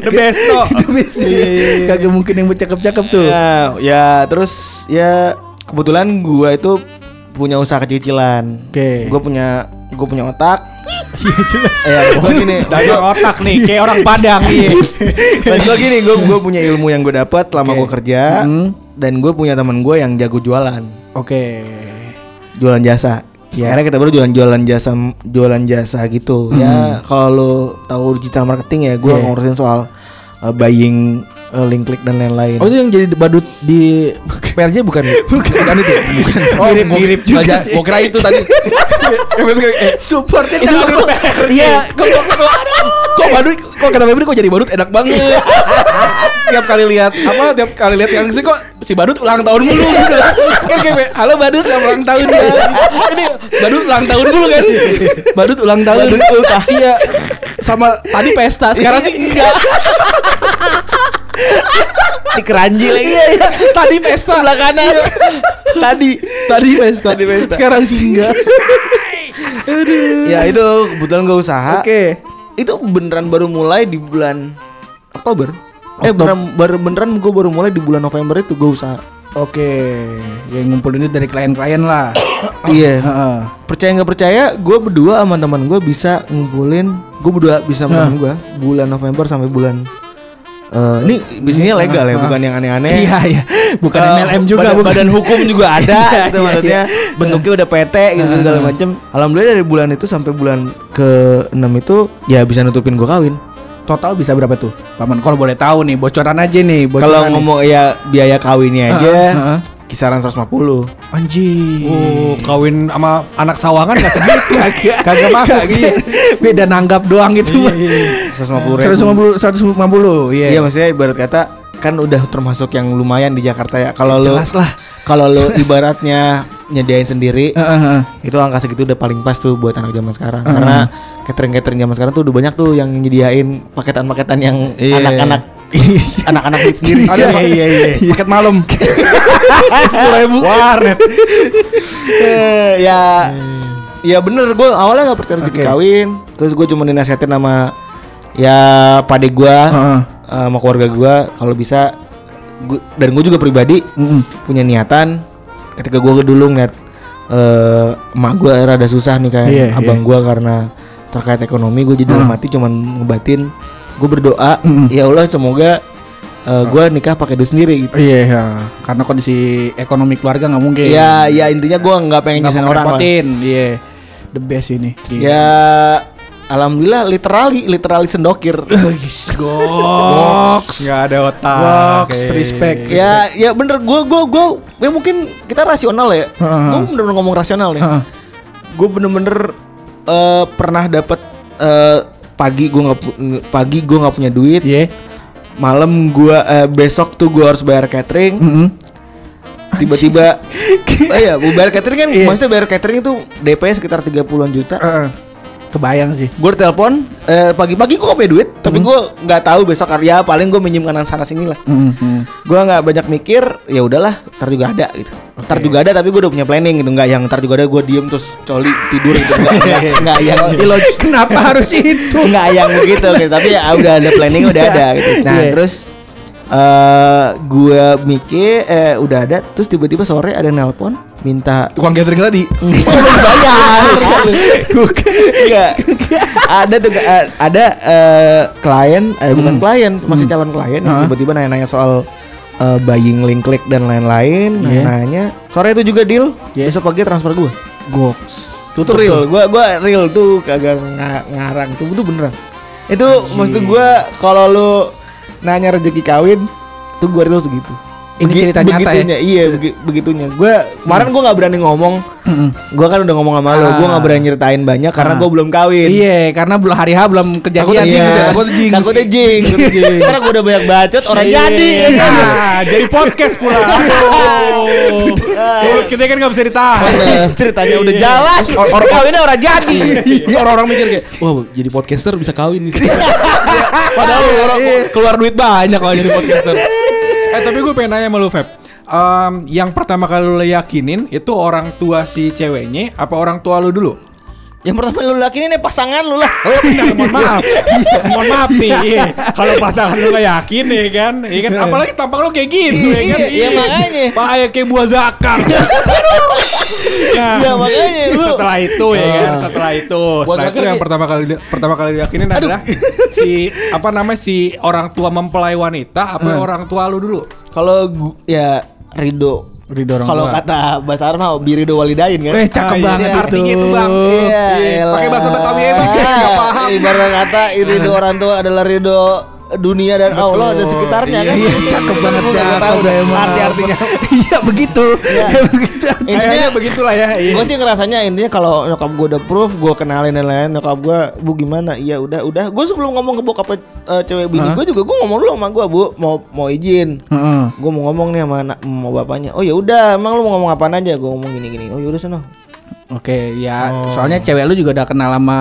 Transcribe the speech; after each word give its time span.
The 0.04 0.12
best 0.12 0.40
toh. 0.52 0.66
Itu 0.70 0.88
bisa. 0.92 1.20
Kagak 1.90 2.12
mungkin 2.12 2.34
yang 2.36 2.48
bercakap-cakap 2.52 3.06
tuh. 3.08 3.26
Ya, 3.28 3.74
ya 3.80 4.06
terus 4.28 4.86
ya 4.92 5.40
kebetulan 5.68 6.22
gua 6.22 6.54
itu 6.54 6.84
punya 7.34 7.58
usaha 7.58 7.82
kecil-kecilan. 7.82 8.70
Oke. 8.70 9.10
Gue 9.10 9.20
punya 9.20 9.68
gue 9.94 10.08
punya 10.08 10.30
otak. 10.30 10.60
Iya 11.14 11.40
jelas. 11.46 11.80
Ya, 11.88 12.02
gue 12.20 12.32
gini. 12.36 12.58
Dari 12.74 12.90
otak 12.90 13.38
nih 13.46 13.58
kayak 13.64 13.82
orang 13.86 14.00
Padang 14.02 14.42
nih. 14.50 14.68
Dan 15.46 15.58
gue 15.62 15.76
gini, 15.78 15.98
gue 16.02 16.16
gue 16.26 16.38
punya 16.42 16.62
ilmu 16.74 16.90
yang 16.90 17.06
gue 17.06 17.14
dapat 17.14 17.54
selama 17.54 17.72
Oke. 17.74 17.80
gue 17.80 17.88
kerja. 18.00 18.22
Hmm. 18.44 18.74
Dan 18.98 19.22
gue 19.22 19.32
punya 19.32 19.54
teman 19.54 19.86
gue 19.86 19.96
yang 20.02 20.18
jago 20.18 20.42
jualan, 20.42 20.84
Oke. 21.14 21.66
jualan 22.58 22.82
jasa. 22.82 23.33
Ya. 23.54 23.70
Akhirnya 23.70 23.86
kita 23.86 23.98
baru 23.98 24.10
jualan 24.10 24.32
jualan 24.34 24.62
jasa, 24.66 24.92
jualan 25.22 25.62
jasa 25.64 26.00
gitu. 26.10 26.50
Ya 26.54 27.06
kalau 27.06 27.30
lo 27.30 27.52
tahu 27.86 28.18
digital 28.18 28.50
marketing 28.50 28.90
ya, 28.90 28.94
gue 28.98 29.08
Hmm. 29.08 29.20
Iya. 29.20 29.26
ngurusin 29.30 29.56
soal 29.56 29.80
uh, 30.42 30.50
buying, 30.50 31.22
uh, 31.54 31.66
link 31.70 31.86
klik 31.86 32.02
dan 32.02 32.18
lain-lain. 32.18 32.58
Oh 32.58 32.66
itu 32.68 32.76
yang 32.82 32.90
jadi 32.90 33.06
badut 33.14 33.46
di 33.62 34.12
PRJ 34.58 34.82
bukan? 34.82 35.06
Bukan, 35.30 35.76
itu. 35.80 35.94
Bukan. 36.22 36.40
Oh, 36.60 36.68
mirip, 36.74 36.88
mirip 36.90 37.22
juga. 37.26 37.62
Gua 37.70 37.84
kira 37.86 37.98
itu 38.02 38.18
tadi. 38.20 38.42
Eh, 39.04 40.00
Supportnya 40.00 40.64
itu 40.64 40.72
kok, 40.72 41.06
iya, 41.52 41.84
kok, 41.92 42.08
kok, 42.08 42.24
kok, 42.24 42.50
kok 43.20 43.28
badut, 43.36 43.58
kok 43.60 43.90
kata 43.92 44.04
Febri 44.08 44.24
kok 44.24 44.38
jadi 44.40 44.50
badut 44.50 44.70
enak 44.72 44.90
banget. 44.90 45.20
tiap 46.50 46.66
kali 46.66 46.88
lihat 46.88 47.12
apa, 47.12 47.52
tiap 47.52 47.70
kali 47.76 48.00
lihat 48.00 48.12
yang 48.16 48.32
sih 48.32 48.40
kok 48.40 48.56
si 48.80 48.96
badut 48.96 49.20
ulang 49.20 49.44
tahun 49.44 49.60
dulu 49.60 49.76
gitu. 49.76 50.18
Kan 50.66 50.78
kayak 50.82 51.12
halo 51.20 51.34
badut 51.36 51.68
selamat 51.68 51.84
ulang 51.84 52.04
tahun 52.08 52.26
ya. 52.32 52.42
Ini 53.12 53.26
badut 53.60 53.82
ulang 53.84 54.04
tahun 54.08 54.26
dulu 54.32 54.46
kan. 54.48 54.64
Badut 55.36 55.58
ulang 55.62 55.82
tahun. 55.84 56.06
Iya. 56.72 56.94
Sama 57.60 57.88
tadi 58.00 58.30
pesta, 58.34 58.72
sekarang 58.72 59.04
sih 59.04 59.14
enggak. 59.20 59.52
di 62.38 62.42
keranji 62.42 62.88
lagi. 62.90 63.12
Iya, 63.14 63.26
iya. 63.38 63.48
Tadi 63.72 63.96
pesta 64.02 64.42
sebelah 64.42 64.58
kanan. 64.58 64.94
Tadi, 65.78 66.12
tadi 66.50 66.70
pesta. 66.78 67.14
Tadi 67.14 67.24
pesta. 67.28 67.54
Sekarang 67.56 67.82
sih 67.86 68.00
enggak. 68.14 68.34
ya 70.34 70.40
itu 70.50 70.66
kebetulan 70.98 71.24
gue 71.26 71.38
usaha. 71.38 71.80
Oke. 71.82 72.20
Itu 72.58 72.78
beneran 72.82 73.30
baru 73.34 73.50
mulai 73.50 73.86
di 73.90 73.98
bulan 73.98 74.54
Oktober. 75.14 75.54
Eh 76.02 76.14
beneran 76.14 76.58
baru 76.58 76.76
beneran 76.82 77.22
gue 77.22 77.32
baru 77.32 77.50
mulai 77.54 77.70
di 77.70 77.82
bulan 77.82 78.02
November 78.02 78.42
itu 78.42 78.58
gue 78.58 78.70
usaha. 78.74 78.98
Oke. 79.34 79.98
Yang 80.54 80.66
ngumpulin 80.70 81.06
itu 81.06 81.14
dari 81.14 81.28
klien-klien 81.30 81.82
lah. 81.82 82.14
Iya. 82.64 83.04
Heeh. 83.08 83.38
Percaya 83.68 83.92
nggak 83.92 84.10
percaya, 84.16 84.44
gue 84.56 84.78
berdua 84.80 85.20
sama 85.20 85.36
teman 85.36 85.68
gue 85.68 85.80
bisa 85.84 86.24
ngumpulin. 86.32 86.96
Gue 87.20 87.32
berdua 87.36 87.60
bisa 87.64 87.88
sama 87.88 88.08
teman 88.08 88.16
gue 88.16 88.34
bulan 88.64 88.88
November 88.88 89.28
sampai 89.28 89.52
bulan. 89.52 89.84
Eh 90.74 90.98
ini 91.06 91.16
bisnisnya 91.40 91.78
legal 91.78 92.02
ya, 92.04 92.18
bukan 92.18 92.40
yang 92.40 92.54
aneh-aneh. 92.56 92.94
Iya, 93.04 93.18
iya. 93.24 93.42
Bukan 93.78 94.00
Eh, 94.00 94.10
MLM 94.18 94.44
juga, 94.44 94.62
badan, 94.64 94.76
bukan. 94.76 94.90
badan 94.90 95.08
hukum 95.10 95.40
juga 95.46 95.66
ada 95.78 96.02
Iya, 96.04 96.24
gitu 96.28 96.38
iya, 96.38 96.44
maksudnya 96.44 96.82
iya. 96.84 97.14
bentuknya 97.14 97.52
udah 97.56 97.68
PT 97.68 97.96
gitu 98.16 98.34
segala 98.36 98.60
macem 98.60 98.88
alhamdulillah 99.10 99.50
dari 99.52 99.64
bulan 99.64 99.88
itu 99.90 100.06
sampai 100.06 100.32
bulan 100.32 100.60
ke 100.90 101.10
6 101.50 101.58
itu 101.76 101.98
ya 102.26 102.42
bisa 102.42 102.62
nutupin 102.62 102.94
gue 102.94 103.06
kawin 103.06 103.36
Total 103.84 104.16
bisa 104.16 104.32
berapa 104.32 104.56
tuh? 104.56 104.72
Paman 104.96 105.20
kalau 105.20 105.36
boleh 105.36 105.54
tahu 105.54 105.84
nih, 105.84 106.00
bocoran 106.00 106.40
aja 106.40 106.56
nih, 106.56 106.88
bocoran. 106.88 107.04
kalau 107.04 107.36
ngomong 107.36 107.60
ya 107.62 108.00
biaya 108.08 108.40
kawinnya 108.40 108.96
aja 108.96 109.04
Heeh, 109.04 109.32
heeh. 109.36 109.60
Kisaran 109.94 110.18
150 110.18 110.90
Anjing. 111.14 111.86
Oh, 111.86 112.34
kawin 112.42 112.90
sama 112.90 113.22
anak 113.38 113.56
sawangan 113.56 113.94
gak 113.94 114.10
segitu. 114.12 114.54
Kagak 115.06 115.30
masuk 115.30 115.62
gitu. 115.70 115.94
Beda 116.42 116.66
nanggap 116.66 117.06
doang 117.06 117.38
gitu. 117.38 117.70
Iya, 117.70 118.34
150 118.34 118.82
ribu 118.82 119.38
150 119.38 119.78
150. 119.78 120.34
Iya. 120.34 120.48
Iya 120.50 120.60
maksudnya 120.60 120.90
ibarat 120.90 121.14
kata 121.16 121.42
kan 121.78 121.94
udah 121.96 122.26
termasuk 122.26 122.74
yang 122.74 122.90
lumayan 122.90 123.32
di 123.32 123.46
Jakarta 123.46 123.78
ya. 123.78 123.90
Kalau 123.94 124.18
lo 124.18 124.34
Jelas 124.34 124.52
lah. 124.52 124.74
kalau 125.04 125.28
lo 125.28 125.54
ibaratnya 125.54 126.42
nyediain 126.66 127.04
sendiri 127.04 127.52
Heeh, 127.52 127.78
heeh. 127.78 128.02
itu 128.24 128.34
angka 128.40 128.58
segitu 128.58 128.82
udah 128.82 128.96
paling 128.96 129.20
pas 129.20 129.36
tuh 129.36 129.54
buat 129.54 129.76
anak 129.76 129.92
zaman 129.92 130.10
sekarang. 130.12 130.42
Heeh. 130.42 130.56
Karena 130.56 130.78
catering-catering 131.24 131.80
zaman 131.80 131.94
sekarang 131.94 132.14
tuh 132.14 132.24
udah 132.26 132.34
banyak 132.34 132.54
tuh 132.56 132.74
yang 132.74 132.90
nyediain 132.90 133.48
paketan-paketan 133.70 134.40
yang 134.42 134.58
Iya. 134.74 134.98
anak-anak 134.98 135.42
anak-anak 136.30 136.60
duit 136.64 136.78
sendiri. 136.80 137.04
Ada 137.10 137.26
iya 137.42 137.66
iya 137.66 137.88
iya. 137.98 138.14
Paket 138.14 138.28
malam. 138.30 138.62
Sepuluh 139.92 140.18
ribu. 140.22 140.38
Warnet. 140.46 140.98
Eh, 142.24 142.74
ya 142.84 143.32
ya 144.04 144.20
bener 144.20 144.52
gue 144.52 144.68
awalnya 144.68 145.12
nggak 145.12 145.20
percaya 145.24 145.38
rezeki 145.40 145.60
Oke. 145.64 145.66
kawin 145.66 146.08
terus 146.36 146.52
gue 146.52 146.68
cuma 146.68 146.84
dinasihatin 146.84 147.32
sama 147.32 147.72
ya 148.36 148.60
pade 149.08 149.32
gue 149.32 149.48
Heeh. 149.48 150.00
sama 150.28 150.58
keluarga 150.60 150.88
gue 150.92 151.14
kalau 151.40 151.56
bisa 151.56 151.96
gua, 152.68 152.84
dan 153.00 153.16
gue 153.16 153.24
juga 153.24 153.40
pribadi 153.40 153.80
Mm-mm. 153.96 154.44
punya 154.44 154.60
niatan 154.60 155.24
ketika 155.80 156.04
gue 156.04 156.20
dulu 156.22 156.52
ngeliat 156.52 156.74
eh 157.32 157.90
emak 158.20 158.34
gue 158.44 158.54
rada 158.68 158.88
susah 158.92 159.16
nih 159.24 159.32
kan 159.32 159.48
Iya, 159.48 159.72
abang 159.80 160.04
gue 160.04 160.20
karena 160.20 160.68
terkait 161.08 161.40
ekonomi 161.40 161.88
gue 161.88 161.96
jadi 161.96 162.12
dalam 162.20 162.28
hati 162.28 162.52
cuman 162.52 163.00
ngebatin 163.00 163.48
gue 164.04 164.10
berdoa 164.12 164.60
Mm-mm. 164.60 164.92
ya 164.92 165.08
Allah 165.08 165.24
semoga 165.26 165.80
eh, 166.44 166.64
gue 166.68 166.84
nikah 166.92 167.16
pakai 167.16 167.40
duit 167.40 167.48
sendiri 167.48 167.88
gitu 167.88 167.96
Iya, 167.96 168.20
ya. 168.28 168.44
karena 168.84 169.02
kondisi 169.02 169.36
ekonomi 169.74 170.20
keluarga 170.20 170.52
nggak 170.52 170.60
mungkin. 170.60 170.84
ya 170.86 171.32
ya 171.32 171.48
intinya 171.48 171.80
gue 171.80 171.96
nggak 172.04 172.20
pengen 172.22 172.44
nyusahin 172.44 172.68
orang 172.68 172.86
repotin. 172.86 173.26
Iya, 173.40 173.80
the 174.30 174.42
best 174.44 174.68
ini. 174.70 174.92
Ya 175.08 175.48
alhamdulillah 176.44 177.08
literally 177.08 177.64
literally 177.66 178.06
sendokir. 178.06 178.60
Goks. 179.40 180.84
Gak 180.84 181.00
ada 181.08 181.32
otak. 181.32 181.60
Goks, 182.12 182.20
Oke. 182.28 182.36
respect. 182.36 182.80
ya 182.92 183.32
ya 183.34 183.56
bener 183.56 183.80
gue 183.80 184.00
gue 184.04 184.22
gue 184.28 184.46
ya 184.80 184.90
mungkin 184.92 185.16
kita 185.48 185.64
rasional 185.64 186.12
ya. 186.12 186.28
Heeh. 186.30 186.64
Gue 186.70 186.80
bener-bener 186.92 187.16
ngomong 187.16 187.36
rasional 187.36 187.72
nih. 187.72 187.82
Heeh. 187.82 188.02
Gue 188.76 188.88
bener-bener 188.90 189.38
eh, 190.06 190.44
pernah 190.54 190.84
dapat 190.88 191.20
eh, 191.58 192.00
pagi 192.34 192.68
gue 192.68 192.82
nggak 192.82 193.00
pagi 193.48 193.80
gue 193.80 193.98
nggak 193.98 194.16
punya 194.16 194.30
duit. 194.30 194.62
Iya. 194.62 194.90
Malam 195.56 196.10
gue 196.10 196.34
eh, 196.34 196.68
besok 196.68 197.14
tuh 197.14 197.30
gue 197.30 197.46
harus 197.46 197.62
bayar 197.62 197.86
catering. 197.86 198.36
Mm-mm. 198.38 198.68
Tiba-tiba 199.74 200.38
oh 201.14 201.36
gue 201.42 201.52
bayar 201.54 201.74
catering 201.74 202.00
kan 202.06 202.10
Iya. 202.10 202.26
maksudnya 202.30 202.52
bayar 202.52 202.66
catering 202.70 202.98
itu 203.02 203.12
DP 203.42 203.62
sekitar 203.74 204.00
30-an 204.02 204.52
juta. 204.54 204.78
Heeh. 204.78 205.08
Kebayang 205.74 206.14
sih. 206.14 206.30
gue 206.30 206.52
telepon 206.54 207.02
eh, 207.26 207.50
pagi-pagi 207.52 207.98
gue 207.98 208.06
gak 208.06 208.18
punya 208.18 208.30
duit 208.30 208.50
tapi 208.74 208.82
gue 208.82 208.98
nggak 209.22 209.42
tahu 209.44 209.62
besok 209.64 209.86
hari 209.88 210.10
ya 210.10 210.20
paling 210.20 210.50
gue 210.50 210.58
minjem 210.58 210.82
kanan 210.82 211.06
sana 211.06 211.22
sini 211.22 211.46
lah. 211.46 211.60
Mm-mm. 211.64 212.26
gue 212.26 212.60
nggak 212.60 212.82
banyak 212.82 213.06
mikir 213.08 213.46
ya 213.66 213.80
udahlah 213.80 214.18
ntar 214.34 214.50
juga 214.50 214.66
ada 214.68 214.90
gitu. 214.92 215.14
Ntar 215.36 215.58
juga 215.60 215.78
ada 215.80 215.94
tapi 215.94 216.10
gue 216.10 216.20
udah 216.20 216.32
punya 216.32 216.44
planning 216.44 216.82
gitu. 216.82 216.90
Nggak 216.90 217.08
yang 217.08 217.22
ntar 217.24 217.38
juga 217.38 217.54
ada 217.56 217.68
gue 217.68 217.82
diem 217.84 218.06
terus 218.08 218.34
coli 218.42 218.74
tidur 218.90 219.14
gitu. 219.14 219.32
Nggak 219.32 219.82
nggak- 220.02 220.22
yang 220.28 220.42
Kenapa 220.96 221.54
harus 221.54 221.70
itu? 221.72 222.18
nggak 222.32 222.48
yang 222.52 222.70
begitu 222.76 223.08
gitu. 223.16 223.30
Tapi 223.30 223.48
ya 223.50 223.62
udah 223.72 223.94
ada 223.96 224.10
planning 224.12 224.44
udah 224.50 224.64
ada 224.66 224.86
gitu. 224.96 225.12
Nah 225.22 225.34
Iya. 225.36 225.52
terus 225.52 225.74
eh 226.46 227.28
gue 227.40 227.84
mikir 228.04 228.66
eh 228.66 228.94
udah 228.96 229.20
ada 229.22 229.38
terus 229.54 229.66
tiba-tiba 229.66 230.04
sore 230.04 230.32
ada 230.32 230.44
yang 230.44 230.60
nelpon 230.60 230.94
minta 231.24 231.72
Tukang 231.72 231.92
catering 231.92 232.22
tadi. 232.22 232.44
Enggak. 235.44 235.72
ada 236.46 236.76
tuh 236.78 236.92
eh, 236.94 237.26
ada 237.38 237.66
eh, 237.82 238.42
klien 238.60 239.12
eh 239.18 239.34
bukan 239.34 239.56
klien 239.58 239.94
masih 240.04 240.26
calon 240.26 240.50
klien 240.50 240.84
Hmm. 240.84 241.08
Tiba-tiba 241.08 241.32
nanya-nanya 241.34 241.66
soal 241.66 242.04
eh, 242.56 242.78
buying 242.80 243.24
link 243.24 243.42
klik 243.42 243.64
dan 243.66 243.86
lain-lain 243.86 244.62
Iya. 244.62 244.82
nanya 244.84 245.24
sore 245.48 245.72
itu 245.72 245.84
juga 245.86 246.04
deal 246.04 246.32
Yes. 246.54 246.72
besok 246.72 246.92
pagi 246.92 247.02
transfer 247.02 247.34
gue 247.34 247.52
Goks. 247.90 248.56
itu 248.74 248.82
tuh 248.82 248.96
real 248.96 249.28
gua 249.28 249.46
gua 249.46 249.78
real 249.78 250.10
tuh 250.10 250.42
kagak 250.42 250.80
nga- 250.98 251.22
ngarang 251.28 251.76
tuh 251.76 251.86
itu 251.88 252.02
beneran 252.02 252.34
itu 252.88 253.06
maksud 253.34 253.62
gua 253.64 253.88
kalau 254.18 254.46
lu 254.48 254.72
nanya 255.40 255.78
rezeki 255.78 256.02
kawin 256.02 256.42
tuh 256.98 257.06
gua 257.08 257.24
real 257.24 257.38
segitu 257.38 257.70
Ini 258.14 258.30
Begi- 258.30 258.42
cerita 258.46 258.62
nyata 258.62 258.78
ya? 258.78 258.86
begitunya, 258.86 259.18
Iya, 259.18 259.44
begi- 259.50 259.76
begitunya. 259.82 260.28
Gue 260.30 260.54
kemarin 260.86 261.10
gue 261.10 261.22
nggak 261.26 261.34
berani 261.34 261.58
ngomong. 261.58 261.94
Gue 262.72 262.88
kan 262.88 263.02
udah 263.02 263.16
ngomong 263.18 263.34
sama 263.36 263.52
lo, 263.54 263.68
gue 263.74 263.88
nggak 263.90 264.00
berani 264.00 264.22
nyeritain 264.22 264.62
banyak 264.62 264.94
karena 264.94 265.14
gue 265.18 265.28
belum 265.28 265.48
kawin. 265.50 265.90
Iya, 265.90 266.30
karena 266.32 266.56
belum 266.56 266.72
hari 266.72 266.94
H 266.94 267.10
belum 267.10 267.28
kejadian. 267.42 267.66
Takutnya 267.66 267.84
jinx 267.84 268.06
ya, 268.06 268.14
Iya, 268.14 268.24
takutnya 268.24 268.54
jinx. 268.54 268.74
takutnya 268.78 269.06
jinx. 269.10 269.44
Karena 270.00 270.18
gue 270.22 270.32
udah 270.32 270.44
banyak 270.46 270.64
bacot, 270.64 271.04
orang 271.10 271.26
Iya. 271.26 271.36
jadi. 271.42 271.70
ya? 271.74 271.88
Nah, 271.90 272.60
jadi 272.72 272.86
podcast 272.88 273.34
pula. 273.36 273.60
Aduh. 273.60 275.16
Mulut 275.66 275.86
kita 275.90 276.04
kan 276.06 276.16
nggak 276.16 276.32
bisa 276.32 276.44
ditahan. 276.46 276.92
Ceritanya 277.40 277.76
udah 277.82 277.94
jalan. 277.98 278.42
Or- 278.56 278.72
or- 278.72 278.88
kawinnya 278.88 279.22
orang 279.22 279.40
jadi. 279.42 279.78
Orang-orang 280.32 280.66
mikir 280.70 280.86
kayak, 280.92 281.04
wah 281.18 281.44
jadi 281.50 281.70
podcaster 281.70 282.14
bisa 282.14 282.30
kawin 282.32 282.70
nih. 282.70 282.74
Padahal 283.92 284.24
orang 284.40 284.60
keluar 284.94 285.18
duit 285.18 285.34
banyak 285.34 285.76
kalau 285.76 285.92
jadi 285.92 286.10
podcaster. 286.10 286.54
Eh 287.34 287.42
tapi 287.42 287.66
gue 287.66 287.74
pengen 287.74 287.98
nanya 287.98 288.08
sama 288.14 288.18
lu 288.22 288.30
Feb. 288.30 288.48
Em, 288.84 289.34
yang 289.50 289.74
pertama 289.74 290.06
kali 290.06 290.28
lu 290.28 290.46
yakinin 290.46 291.10
itu 291.10 291.34
orang 291.34 291.74
tua 291.82 292.06
si 292.06 292.30
ceweknya 292.30 292.94
apa 292.94 293.18
orang 293.18 293.42
tua 293.42 293.58
lu 293.58 293.74
dulu? 293.74 293.98
Yang 294.64 294.76
pertama 294.80 295.00
lu 295.04 295.16
laki 295.20 295.38
ini 295.40 295.60
pasangan 295.60 296.04
lu 296.04 296.16
lah. 296.16 296.32
Oh 296.48 296.60
benar, 296.64 296.96
mohon 296.96 297.12
maaf. 297.12 297.42
mohon 298.08 298.26
maaf 298.32 298.50
nih. 298.52 298.72
iya. 298.90 299.04
Kalau 299.36 299.54
pasangan 299.60 299.96
lu 299.96 300.08
gak 300.10 300.24
yakin 300.24 300.66
ya 300.66 300.86
kan, 300.90 301.14
ya 301.28 301.40
kan. 301.44 301.52
Apalagi 301.68 301.92
tampang 301.94 302.20
lu 302.24 302.30
kayak 302.32 302.48
gitu 302.48 302.88
ya 302.88 303.02
kan. 303.04 303.20
Iya, 303.28 303.48
makanya. 303.52 304.06
Bahaya 304.16 304.46
kayak 304.48 304.68
buah 304.68 304.88
zakar. 304.88 305.38
Iya, 307.14 307.52
makanya 307.56 307.94
lu- 308.12 308.26
Setelah 308.26 308.58
itu 308.60 308.88
ya 308.96 309.06
kan, 309.08 309.34
setelah 309.46 309.72
itu, 309.72 310.04
setelah 310.26 310.46
itu 310.50 310.60
yang 310.60 310.80
pertama 310.82 311.06
kali 311.06 311.24
pertama 311.48 311.74
kali 311.78 311.90
diyakinin 311.96 312.28
adalah 312.28 312.60
si 313.14 313.30
apa 313.70 313.90
namanya 313.94 314.20
si 314.20 314.38
orang 314.60 314.92
tua 314.92 315.14
mempelai 315.14 315.54
wanita 315.54 316.18
apa 316.18 316.36
orang 316.36 316.66
tua 316.66 316.90
lu 316.90 316.98
dulu? 317.00 317.22
Kalau 317.54 317.88
ya 318.26 318.66
Rido. 318.94 319.53
Ridho 319.64 319.96
orang 319.96 320.04
Kalau 320.06 320.26
kata 320.28 320.58
bahasa 320.84 321.04
Arab 321.08 321.20
mah 321.20 321.32
Birido 321.40 321.80
Walidain 321.80 322.20
kan. 322.20 322.34
Eh, 322.36 322.48
cakep 322.48 322.68
Ah, 322.68 322.76
iya, 322.76 322.84
banget 322.84 323.00
iya, 323.00 323.08
itu. 323.10 323.22
artinya 323.24 323.52
itu, 323.52 323.68
Bang. 323.72 323.92
Iya, 323.96 324.46
Iya, 324.60 324.84
pakai 324.92 325.08
bahasa 325.08 325.30
Betawi 325.32 325.62
aja, 325.64 325.74
Bang. 325.74 325.90
Nggak 325.94 326.34
paham. 326.36 326.68
Ibarat 326.70 327.10
kata 327.16 327.42
ridho 327.64 327.92
orang 328.00 328.16
tua 328.20 328.34
adalah 328.44 328.64
ridho 328.68 329.00
dunia 329.60 329.96
dan 330.00 330.12
Allah 330.18 330.58
dan 330.58 330.66
sekitarnya 330.70 331.20
kan. 331.26 331.36
Iya, 331.36 331.52
cakep 331.70 331.98
banget 332.02 332.24
cakep 332.34 332.60
tahu 332.60 332.78
dah 332.82 332.94
emang. 332.94 333.18
arti-artinya. 333.18 333.76
Iya, 334.14 334.38
begitu. 334.42 334.86
Iya. 335.04 335.26
Ya, 335.30 335.42
begitu. 335.50 335.86
Intinya 336.08 336.48
begitulah 336.54 336.94
ya. 336.94 337.10
Iya. 337.18 337.34
Gue 337.36 337.44
sih 337.46 337.56
ngerasanya 337.58 337.98
intinya 338.08 338.30
kalau 338.32 338.66
nyokap 338.70 338.92
gue 338.94 339.06
udah 339.16 339.22
proof, 339.26 339.52
gue 339.58 339.74
kenalin 339.74 340.14
dan 340.14 340.26
lain 340.26 340.50
nyokap 340.54 340.78
gue, 340.80 341.00
bu 341.22 341.32
gimana? 341.38 341.76
Iya 341.78 342.00
udah 342.02 342.22
udah. 342.26 342.46
Gue 342.50 342.64
sebelum 342.68 342.94
ngomong 342.96 343.20
ke 343.20 343.24
bokap 343.24 343.48
eh, 343.54 343.60
cewek 344.06 344.28
bini 344.32 344.48
gue 344.54 344.66
juga 344.70 344.82
gue 344.86 344.96
ngomong 345.06 345.18
dulu 345.20 345.32
sama 345.36 345.48
gue 345.50 345.66
bu 345.70 345.82
mau 345.98 346.22
mau 346.32 346.48
izin. 346.48 347.02
Heeh. 347.10 347.44
Gue 347.58 347.72
mau 347.72 347.90
ngomong 347.92 348.14
nih 348.14 348.22
sama 348.24 348.36
anak 348.44 348.58
mau 348.64 348.92
bapaknya. 348.94 349.32
Oh 349.34 349.44
ya 349.46 349.54
udah, 349.56 349.98
emang 349.98 350.18
lu 350.20 350.22
mau 350.26 350.38
ngomong 350.38 350.52
apaan 350.54 350.78
aja? 350.78 350.96
Gue 350.96 351.10
ngomong 351.10 351.32
gini 351.34 351.48
gini. 351.52 351.66
Oh 351.74 351.80
ya 351.80 351.90
udah 351.90 352.02
sana. 352.02 352.43
Oke, 352.94 353.34
ya 353.36 353.90
soalnya 353.90 354.22
cewek 354.22 354.46
lu 354.46 354.54
juga 354.54 354.72
udah 354.72 354.86
kenal 354.86 355.10
sama 355.10 355.40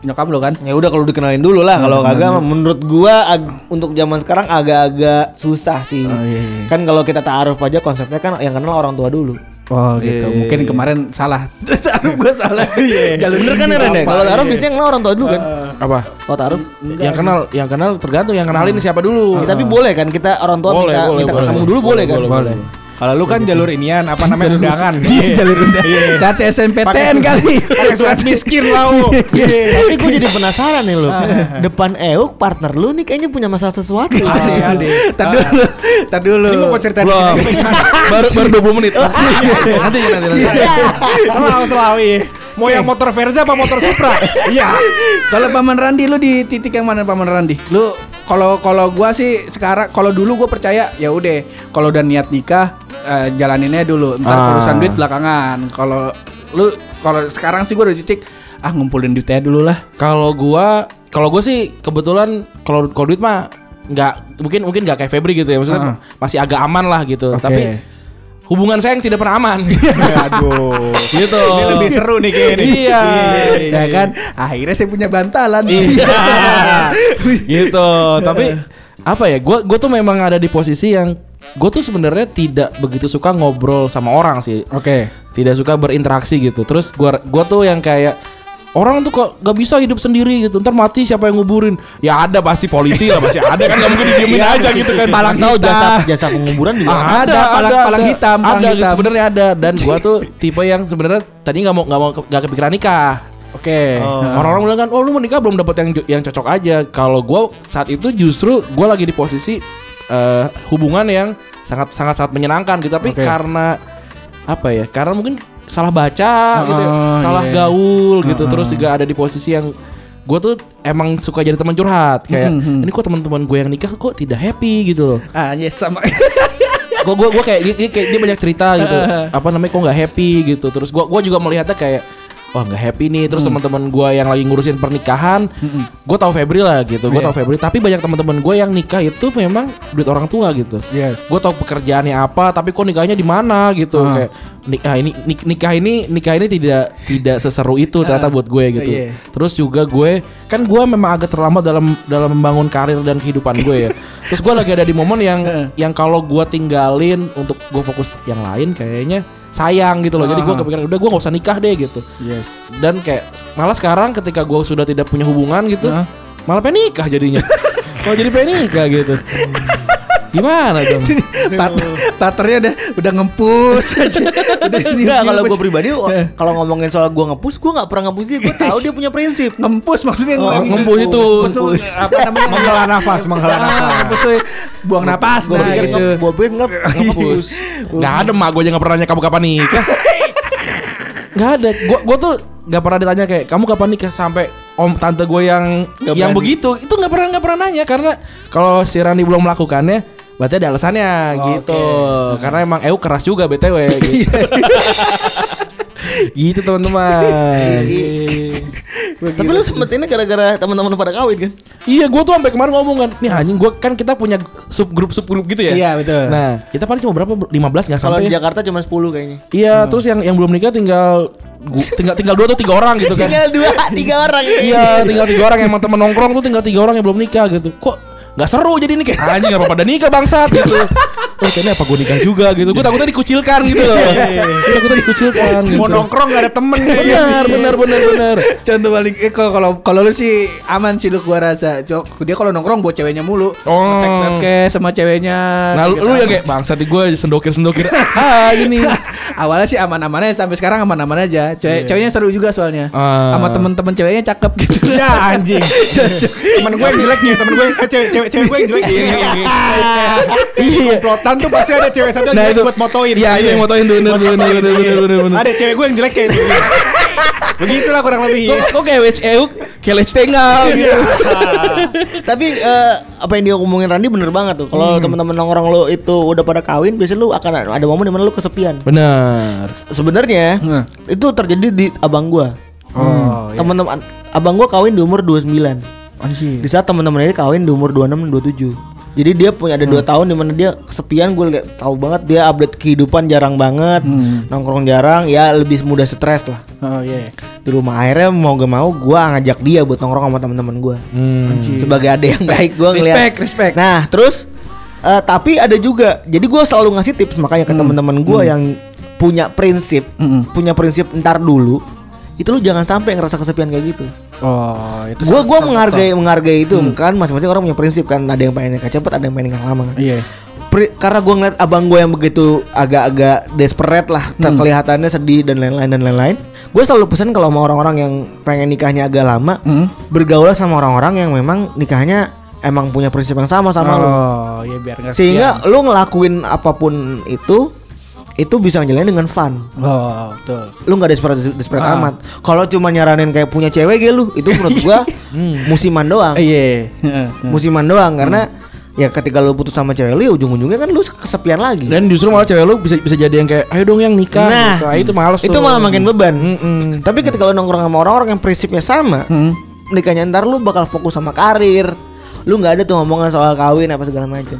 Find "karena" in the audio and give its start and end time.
113.22-113.76, 114.84-115.12, 197.84-198.12, 202.38-202.58, 320.92-321.22, 348.14-348.50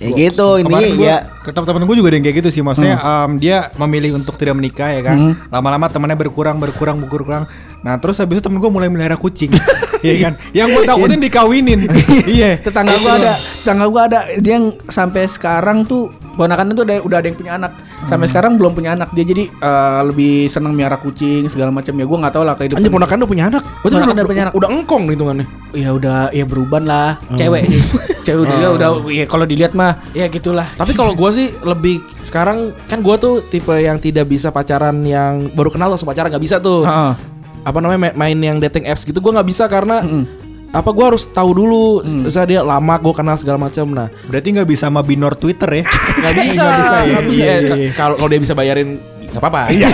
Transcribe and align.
ya 0.00 0.08
gitu 0.16 0.56
intinya 0.56 0.80
Kemarin 0.80 0.96
gua, 0.96 1.06
ya. 1.06 1.18
ke 1.44 1.50
teman-teman 1.52 1.84
gue 1.84 1.96
juga 2.00 2.08
ada 2.08 2.16
yang 2.16 2.24
kayak 2.24 2.38
gitu 2.40 2.48
sih. 2.50 2.62
Maksudnya 2.64 2.96
em, 2.96 3.30
dia 3.36 3.68
memilih 3.76 4.16
untuk 4.16 4.34
tidak 4.40 4.56
menikah 4.56 4.88
ya 4.96 5.04
kan? 5.04 5.16
Lama-lama 5.52 5.92
temannya 5.92 6.16
berkurang 6.16 6.56
berkurang 6.56 7.04
berkurang 7.04 7.44
nah 7.80 7.96
terus 7.96 8.20
habis 8.20 8.38
itu 8.38 8.44
temen 8.44 8.60
gue 8.60 8.70
mulai 8.70 8.88
melihara 8.92 9.16
kucing 9.16 9.52
Iya 10.00 10.14
kan 10.16 10.32
yang 10.56 10.72
gue 10.72 10.88
takutin 10.88 11.20
dikawinin 11.20 11.84
iya 12.40 12.56
Tetangga 12.56 12.96
gua 13.04 13.12
ada, 13.20 13.32
tetangga 13.36 13.86
gua 13.92 14.02
ada 14.08 14.18
dia 14.40 14.56
yang 14.56 14.72
sampai 14.88 15.28
sekarang 15.28 15.84
tuh 15.84 16.08
ponakannya 16.40 16.72
tuh 16.72 16.84
udah, 16.88 16.96
udah 17.04 17.16
ada 17.20 17.26
yang 17.28 17.36
punya 17.36 17.52
anak. 17.60 17.72
Sampai 18.08 18.26
sekarang 18.32 18.56
belum 18.56 18.72
punya 18.72 18.96
anak. 18.96 19.12
Dia 19.12 19.28
jadi 19.28 19.44
eh, 19.52 20.00
lebih 20.08 20.48
senang 20.48 20.72
miara 20.72 20.96
kucing 20.96 21.52
segala 21.52 21.68
macam 21.68 21.92
ya. 21.92 22.04
Gua 22.08 22.16
nggak 22.16 22.32
tahu 22.32 22.44
lah 22.48 22.54
kehidupan. 22.56 22.80
Anjir 22.80 22.92
ponakan 22.96 23.16
udah 23.20 23.28
punya 23.28 23.44
anak. 23.52 23.62
Berarti 23.62 23.84
Ponakan 23.84 24.00
udah, 24.00 24.14
udah 24.16 24.24
punya 24.24 24.42
anak. 24.48 24.54
udah 24.56 24.68
engkong 24.72 25.02
nih 25.04 25.14
hitungannya. 25.20 25.46
ya 25.70 25.90
udah 25.92 26.18
ya 26.32 26.44
beruban 26.48 26.82
lah. 26.88 27.20
Cewek 27.36 27.62
sih. 27.68 27.82
Cewek 28.26 28.44
dia 28.48 28.68
udah 28.72 28.88
ya 29.12 29.24
kalau 29.28 29.44
dilihat 29.44 29.76
mah 29.76 30.00
ya 30.16 30.32
gitulah. 30.32 30.64
Tapi 30.80 30.96
kalau 30.96 31.12
gua 31.12 31.28
sih 31.28 31.52
lebih 31.60 32.00
sekarang 32.24 32.72
kan 32.88 33.04
gua 33.04 33.20
tuh 33.20 33.44
tipe 33.44 33.76
yang 33.76 34.00
tidak 34.00 34.24
bisa 34.24 34.48
pacaran 34.48 35.04
yang 35.04 35.52
baru 35.52 35.68
kenal 35.68 35.92
langsung 35.92 36.08
pacaran 36.08 36.32
nggak 36.32 36.40
bisa 36.40 36.56
tuh. 36.56 36.88
Heeh. 36.88 37.12
Apa 37.60 37.78
namanya 37.78 38.10
ma- 38.10 38.16
main 38.18 38.36
yang 38.36 38.56
dating 38.58 38.84
apps 38.84 39.02
gitu 39.02 39.18
gua 39.18 39.36
nggak 39.36 39.48
bisa 39.48 39.64
karena 39.66 40.00
apa 40.70 40.90
gua 40.90 41.10
harus 41.10 41.26
tahu 41.26 41.50
dulu 41.50 41.84
misalnya 42.06 42.48
dia 42.48 42.60
lama 42.62 42.94
gua 42.96 43.12
kenal 43.12 43.34
segala 43.34 43.58
macam. 43.58 43.90
Nah 43.90 44.06
berarti 44.24 44.48
nggak 44.54 44.68
bisa 44.68 44.86
sama 44.86 45.00
binor 45.00 45.34
twitter 45.34 45.68
ya? 45.68 45.84
Nggak 46.20 46.34
bisa. 46.36 46.62
Nggak 46.62 46.74
bisa 46.78 46.96
ya. 46.96 47.04
Iya, 47.04 47.20
iya, 47.26 47.54
iya. 47.74 47.90
kalau 47.92 48.14
kalau 48.14 48.28
dia 48.28 48.40
bisa 48.40 48.54
bayarin 48.54 48.96
nggak 49.30 49.40
apa-apa. 49.40 49.62
Iya 49.70 49.88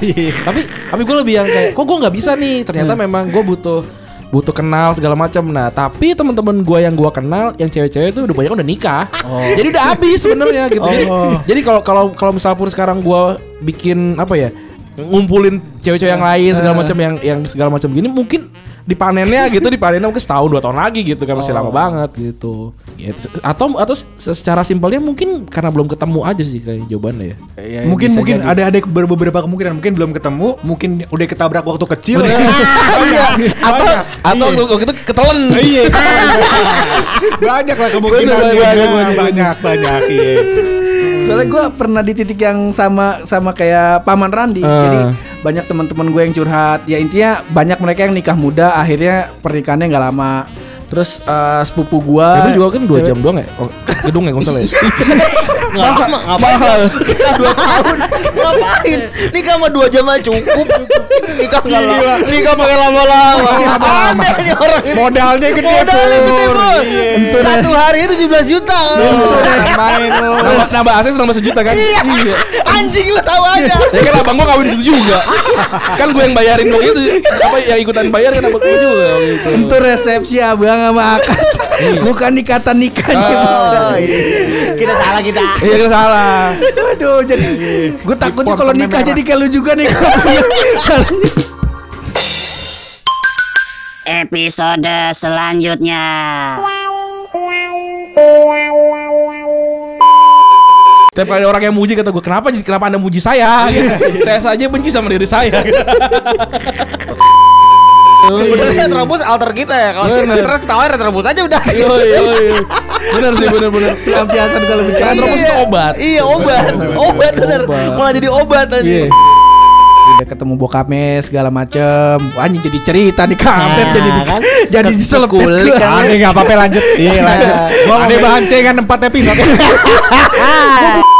iya 0.00 0.32
tapi 0.42 0.60
tapi 0.64 1.00
gue 1.04 1.16
lebih 1.16 1.34
yang 1.36 1.46
kayak 1.46 1.70
kok 1.72 1.84
gue 1.84 1.96
nggak 1.98 2.14
bisa 2.14 2.30
nih? 2.34 2.56
Ternyata 2.62 2.92
memang 2.96 3.28
gue 3.28 3.42
butuh 3.42 3.80
butuh 4.28 4.52
kenal 4.52 4.92
segala 4.92 5.16
macam. 5.16 5.48
Nah 5.48 5.68
tapi 5.68 6.12
teman-teman 6.12 6.60
gue 6.60 6.78
yang 6.80 6.92
gue 6.92 7.08
kenal 7.08 7.56
yang 7.56 7.68
cewek-cewek 7.68 8.12
itu 8.12 8.20
udah 8.22 8.36
banyak 8.36 8.52
udah 8.52 8.66
nikah. 8.66 9.04
Jadi 9.56 9.68
udah 9.68 9.84
habis 9.92 10.18
sebenarnya 10.20 10.68
gitu. 10.68 10.84
Jadi 10.84 11.04
jadi 11.46 11.60
kalau 11.62 11.80
kalau 11.80 12.04
kalau 12.12 12.32
misal 12.32 12.52
pun 12.52 12.68
sekarang 12.68 13.00
gue 13.00 13.22
bikin 13.64 14.16
apa 14.16 14.36
ya 14.36 14.48
ngumpulin 14.98 15.54
cewek-cewek 15.78 16.10
yang 16.10 16.20
lain 16.20 16.52
segala 16.52 16.74
macam 16.74 16.96
yang 16.96 17.14
yang 17.20 17.38
segala 17.42 17.70
macam 17.70 17.86
gini 17.88 18.06
mungkin 18.06 18.50
dipanennya 18.82 19.46
gitu 19.48 19.68
dipanennya 19.68 20.08
mungkin 20.08 20.18
setahun 20.18 20.48
dua 20.48 20.58
tahun 20.58 20.74
lagi 20.74 21.04
gitu 21.04 21.22
kan 21.22 21.36
masih 21.36 21.52
lama 21.52 21.70
banget 21.70 22.10
gitu 22.14 22.74
Gitu. 22.98 23.30
atau 23.38 23.78
atau 23.78 23.94
secara 24.18 24.66
simpelnya 24.66 24.98
mungkin 24.98 25.46
karena 25.46 25.70
belum 25.70 25.86
ketemu 25.86 26.18
aja 26.26 26.42
sih 26.42 26.58
kayak 26.58 26.90
jawabannya 26.90 27.26
ya 27.30 27.36
Ya, 27.54 27.80
mungkin 27.86 28.10
mungkin 28.10 28.42
jadi. 28.42 28.50
ada 28.50 28.62
ada 28.66 28.78
ber- 28.82 29.06
beberapa 29.06 29.38
kemungkinan 29.38 29.78
mungkin 29.78 29.92
belum 29.94 30.10
ketemu 30.10 30.58
mungkin 30.66 30.90
udah 31.06 31.26
ketabrak 31.28 31.62
waktu 31.62 31.86
kecil 31.94 32.18
ya. 32.20 32.34
iya 33.06 33.26
atau 33.62 33.86
Banyak. 33.86 34.04
atau 34.24 34.46
Iya. 34.50 34.62
waktu 34.66 34.82
itu 34.82 34.94
ketelen 35.06 35.38
iya 35.62 35.82
banyak 37.38 37.76
lah 37.76 37.90
kemungkinan 37.92 38.34
Bener, 38.34 38.50
banyak 38.50 38.58
banyak, 38.58 38.88
banyak 38.90 39.14
banyak, 39.14 39.54
banyak, 39.62 40.00
iya 40.10 40.34
Soalnya 41.28 41.48
gue 41.52 41.64
pernah 41.76 42.00
di 42.00 42.12
titik 42.16 42.40
yang 42.40 42.72
sama 42.72 43.20
sama 43.28 43.52
kayak 43.52 44.02
paman 44.08 44.32
Randi. 44.32 44.64
Eh. 44.64 44.68
Jadi 44.68 45.00
banyak 45.44 45.64
teman-teman 45.68 46.08
gue 46.08 46.22
yang 46.24 46.34
curhat. 46.34 46.80
Ya 46.88 46.96
intinya 46.96 47.44
banyak 47.52 47.78
mereka 47.78 48.00
yang 48.08 48.14
nikah 48.16 48.36
muda, 48.36 48.74
akhirnya 48.80 49.30
pernikahannya 49.44 49.86
nggak 49.92 50.04
lama. 50.08 50.48
Terus 50.88 51.20
eh, 51.20 51.62
sepupu 51.68 52.00
gue. 52.00 52.30
Itu 52.48 52.50
juga 52.56 52.80
kan 52.80 52.82
2 52.88 53.08
jam 53.08 53.16
doang 53.20 53.38
ya? 53.44 53.46
Oh, 53.60 53.68
gedung 54.08 54.24
ya 54.24 54.32
kalau 54.32 54.46
salah 54.48 54.60
ya? 54.64 54.68
nggak 55.68 55.90
lama 56.00 56.18
ngapain 56.24 56.58
nikah 57.04 57.32
dua 57.36 57.52
tahun. 57.52 57.96
Ngapain? 58.38 59.00
Nikah 59.34 59.54
sama 59.56 59.68
dua 59.68 59.86
jam 59.88 60.04
aja 60.08 60.20
cukup. 60.24 60.66
Nikah 61.38 61.60
nggak 61.62 61.82
lama. 61.82 62.12
Nikah 62.24 62.54
pakai 62.56 62.76
lama-lama. 62.76 63.50
Aneh 64.08 64.32
nih 64.42 64.54
orang 64.56 64.82
ini. 64.84 64.94
Modalnya 64.96 65.48
gede 65.52 65.68
modalnya 65.68 66.18
gede 66.24 66.44
bos 66.54 66.86
Iya. 66.88 67.40
satu 67.42 67.70
hari 67.74 67.98
itu 68.06 68.14
17 68.28 68.46
juta. 68.48 68.80
Main 69.76 70.10
lu. 70.22 70.30
Nambah, 70.38 70.66
nambah 70.70 70.92
akses 71.02 71.14
nambah 71.14 71.34
sejuta 71.36 71.60
kan? 71.60 71.74
iya. 71.74 72.00
Anjing 72.78 73.06
lu 73.10 73.20
tahu 73.20 73.42
aja. 73.44 73.74
Ya 73.92 74.00
kan 74.02 74.14
abang 74.22 74.36
gua 74.38 74.46
kawin 74.54 74.64
di 74.66 74.70
situ 74.78 74.94
juga. 74.94 75.02
kan 75.98 76.08
gue 76.14 76.22
yang 76.22 76.34
bayarin 76.36 76.66
dong 76.70 76.82
itu. 76.82 77.00
Apa 77.22 77.56
yang 77.60 77.78
ikutan 77.82 78.08
bayar 78.08 78.30
kan 78.38 78.42
abang 78.46 78.62
gua 78.62 78.76
juga 78.78 79.08
gitu. 79.20 79.48
Itu. 79.66 79.74
Resepsi 79.78 80.36
abang 80.40 80.78
sama 80.80 81.18
akad. 81.18 81.46
Bukan 82.02 82.30
nikatan 82.34 82.76
nikahnya. 82.78 83.38
Oh, 83.38 83.94
iya. 83.98 84.18
Kita 84.74 84.92
salah 84.94 85.22
kita. 85.22 85.42
Iya 85.58 85.74
kita 85.74 85.90
salah. 85.90 86.54
Aduh, 86.94 87.18
jadi 87.26 87.46
gue 87.98 88.16
takutnya 88.16 88.54
kalau 88.54 88.70
nikah 88.70 89.02
merah. 89.02 89.10
jadi 89.10 89.20
kayak 89.26 89.38
lu 89.42 89.46
juga 89.50 89.74
nih. 89.74 89.90
Episode 94.06 95.12
selanjutnya. 95.18 96.06
Tiap 101.18 101.26
kali 101.26 101.42
ada 101.42 101.50
orang 101.50 101.62
yang 101.66 101.74
muji 101.74 101.98
kata 101.98 102.14
gue 102.14 102.22
kenapa 102.22 102.54
jadi 102.54 102.62
kenapa 102.62 102.94
anda 102.94 103.02
muji 103.02 103.18
saya? 103.18 103.66
Gitu. 103.74 103.90
saya 104.30 104.38
saja 104.38 104.64
benci 104.70 104.94
sama 104.94 105.10
diri 105.10 105.26
saya. 105.26 105.58
Sebenarnya 108.30 108.86
Retrobus 108.86 109.26
alter 109.26 109.50
kita 109.50 109.74
ya. 109.74 109.90
Kalau 109.98 110.06
terus 110.22 110.60
ketawa 110.62 110.86
Retrobus 110.86 111.26
aja 111.26 111.40
udah. 111.42 111.62
Yo 111.74 111.90
yo 111.98 112.22
yo. 112.54 112.56
Bener 113.08 113.32
sih 113.34 113.46
bener 113.46 113.70
bener. 113.70 113.92
Lampiasan 114.04 114.62
kalau 114.64 114.82
bicara. 114.84 115.12
Retrobus 115.12 115.40
itu 115.40 115.54
obat. 115.58 115.92
Iya 115.96 116.22
obat. 116.24 116.64
Obat 116.94 117.32
bener. 117.34 117.60
Malah 117.68 118.12
jadi 118.12 118.28
obat 118.28 118.66
Iya. 118.68 118.74
tadi. 118.74 118.92
Udah 120.08 120.24
ketemu 120.24 120.56
bokapnya 120.56 121.20
segala 121.20 121.52
macem 121.52 122.16
Anjing 122.34 122.64
jadi 122.64 122.78
cerita 122.80 123.28
nih 123.28 123.36
kampret 123.36 123.86
Nah, 123.86 123.92
jadi 123.92 124.10
kan? 124.24 124.40
jadi 124.66 124.92
diselip 124.96 125.28
Kulik 125.28 125.76
kan. 125.76 126.00
Aneh 126.00 126.16
nggak 126.16 126.32
apa-apa 126.32 126.54
lanjut. 126.56 126.84
Iya 126.96 127.20
lanjut. 127.20 127.52
Ada 127.86 128.16
bahan 128.16 128.42
cengan 128.48 128.76
4 128.82 129.08
episode. 129.12 129.36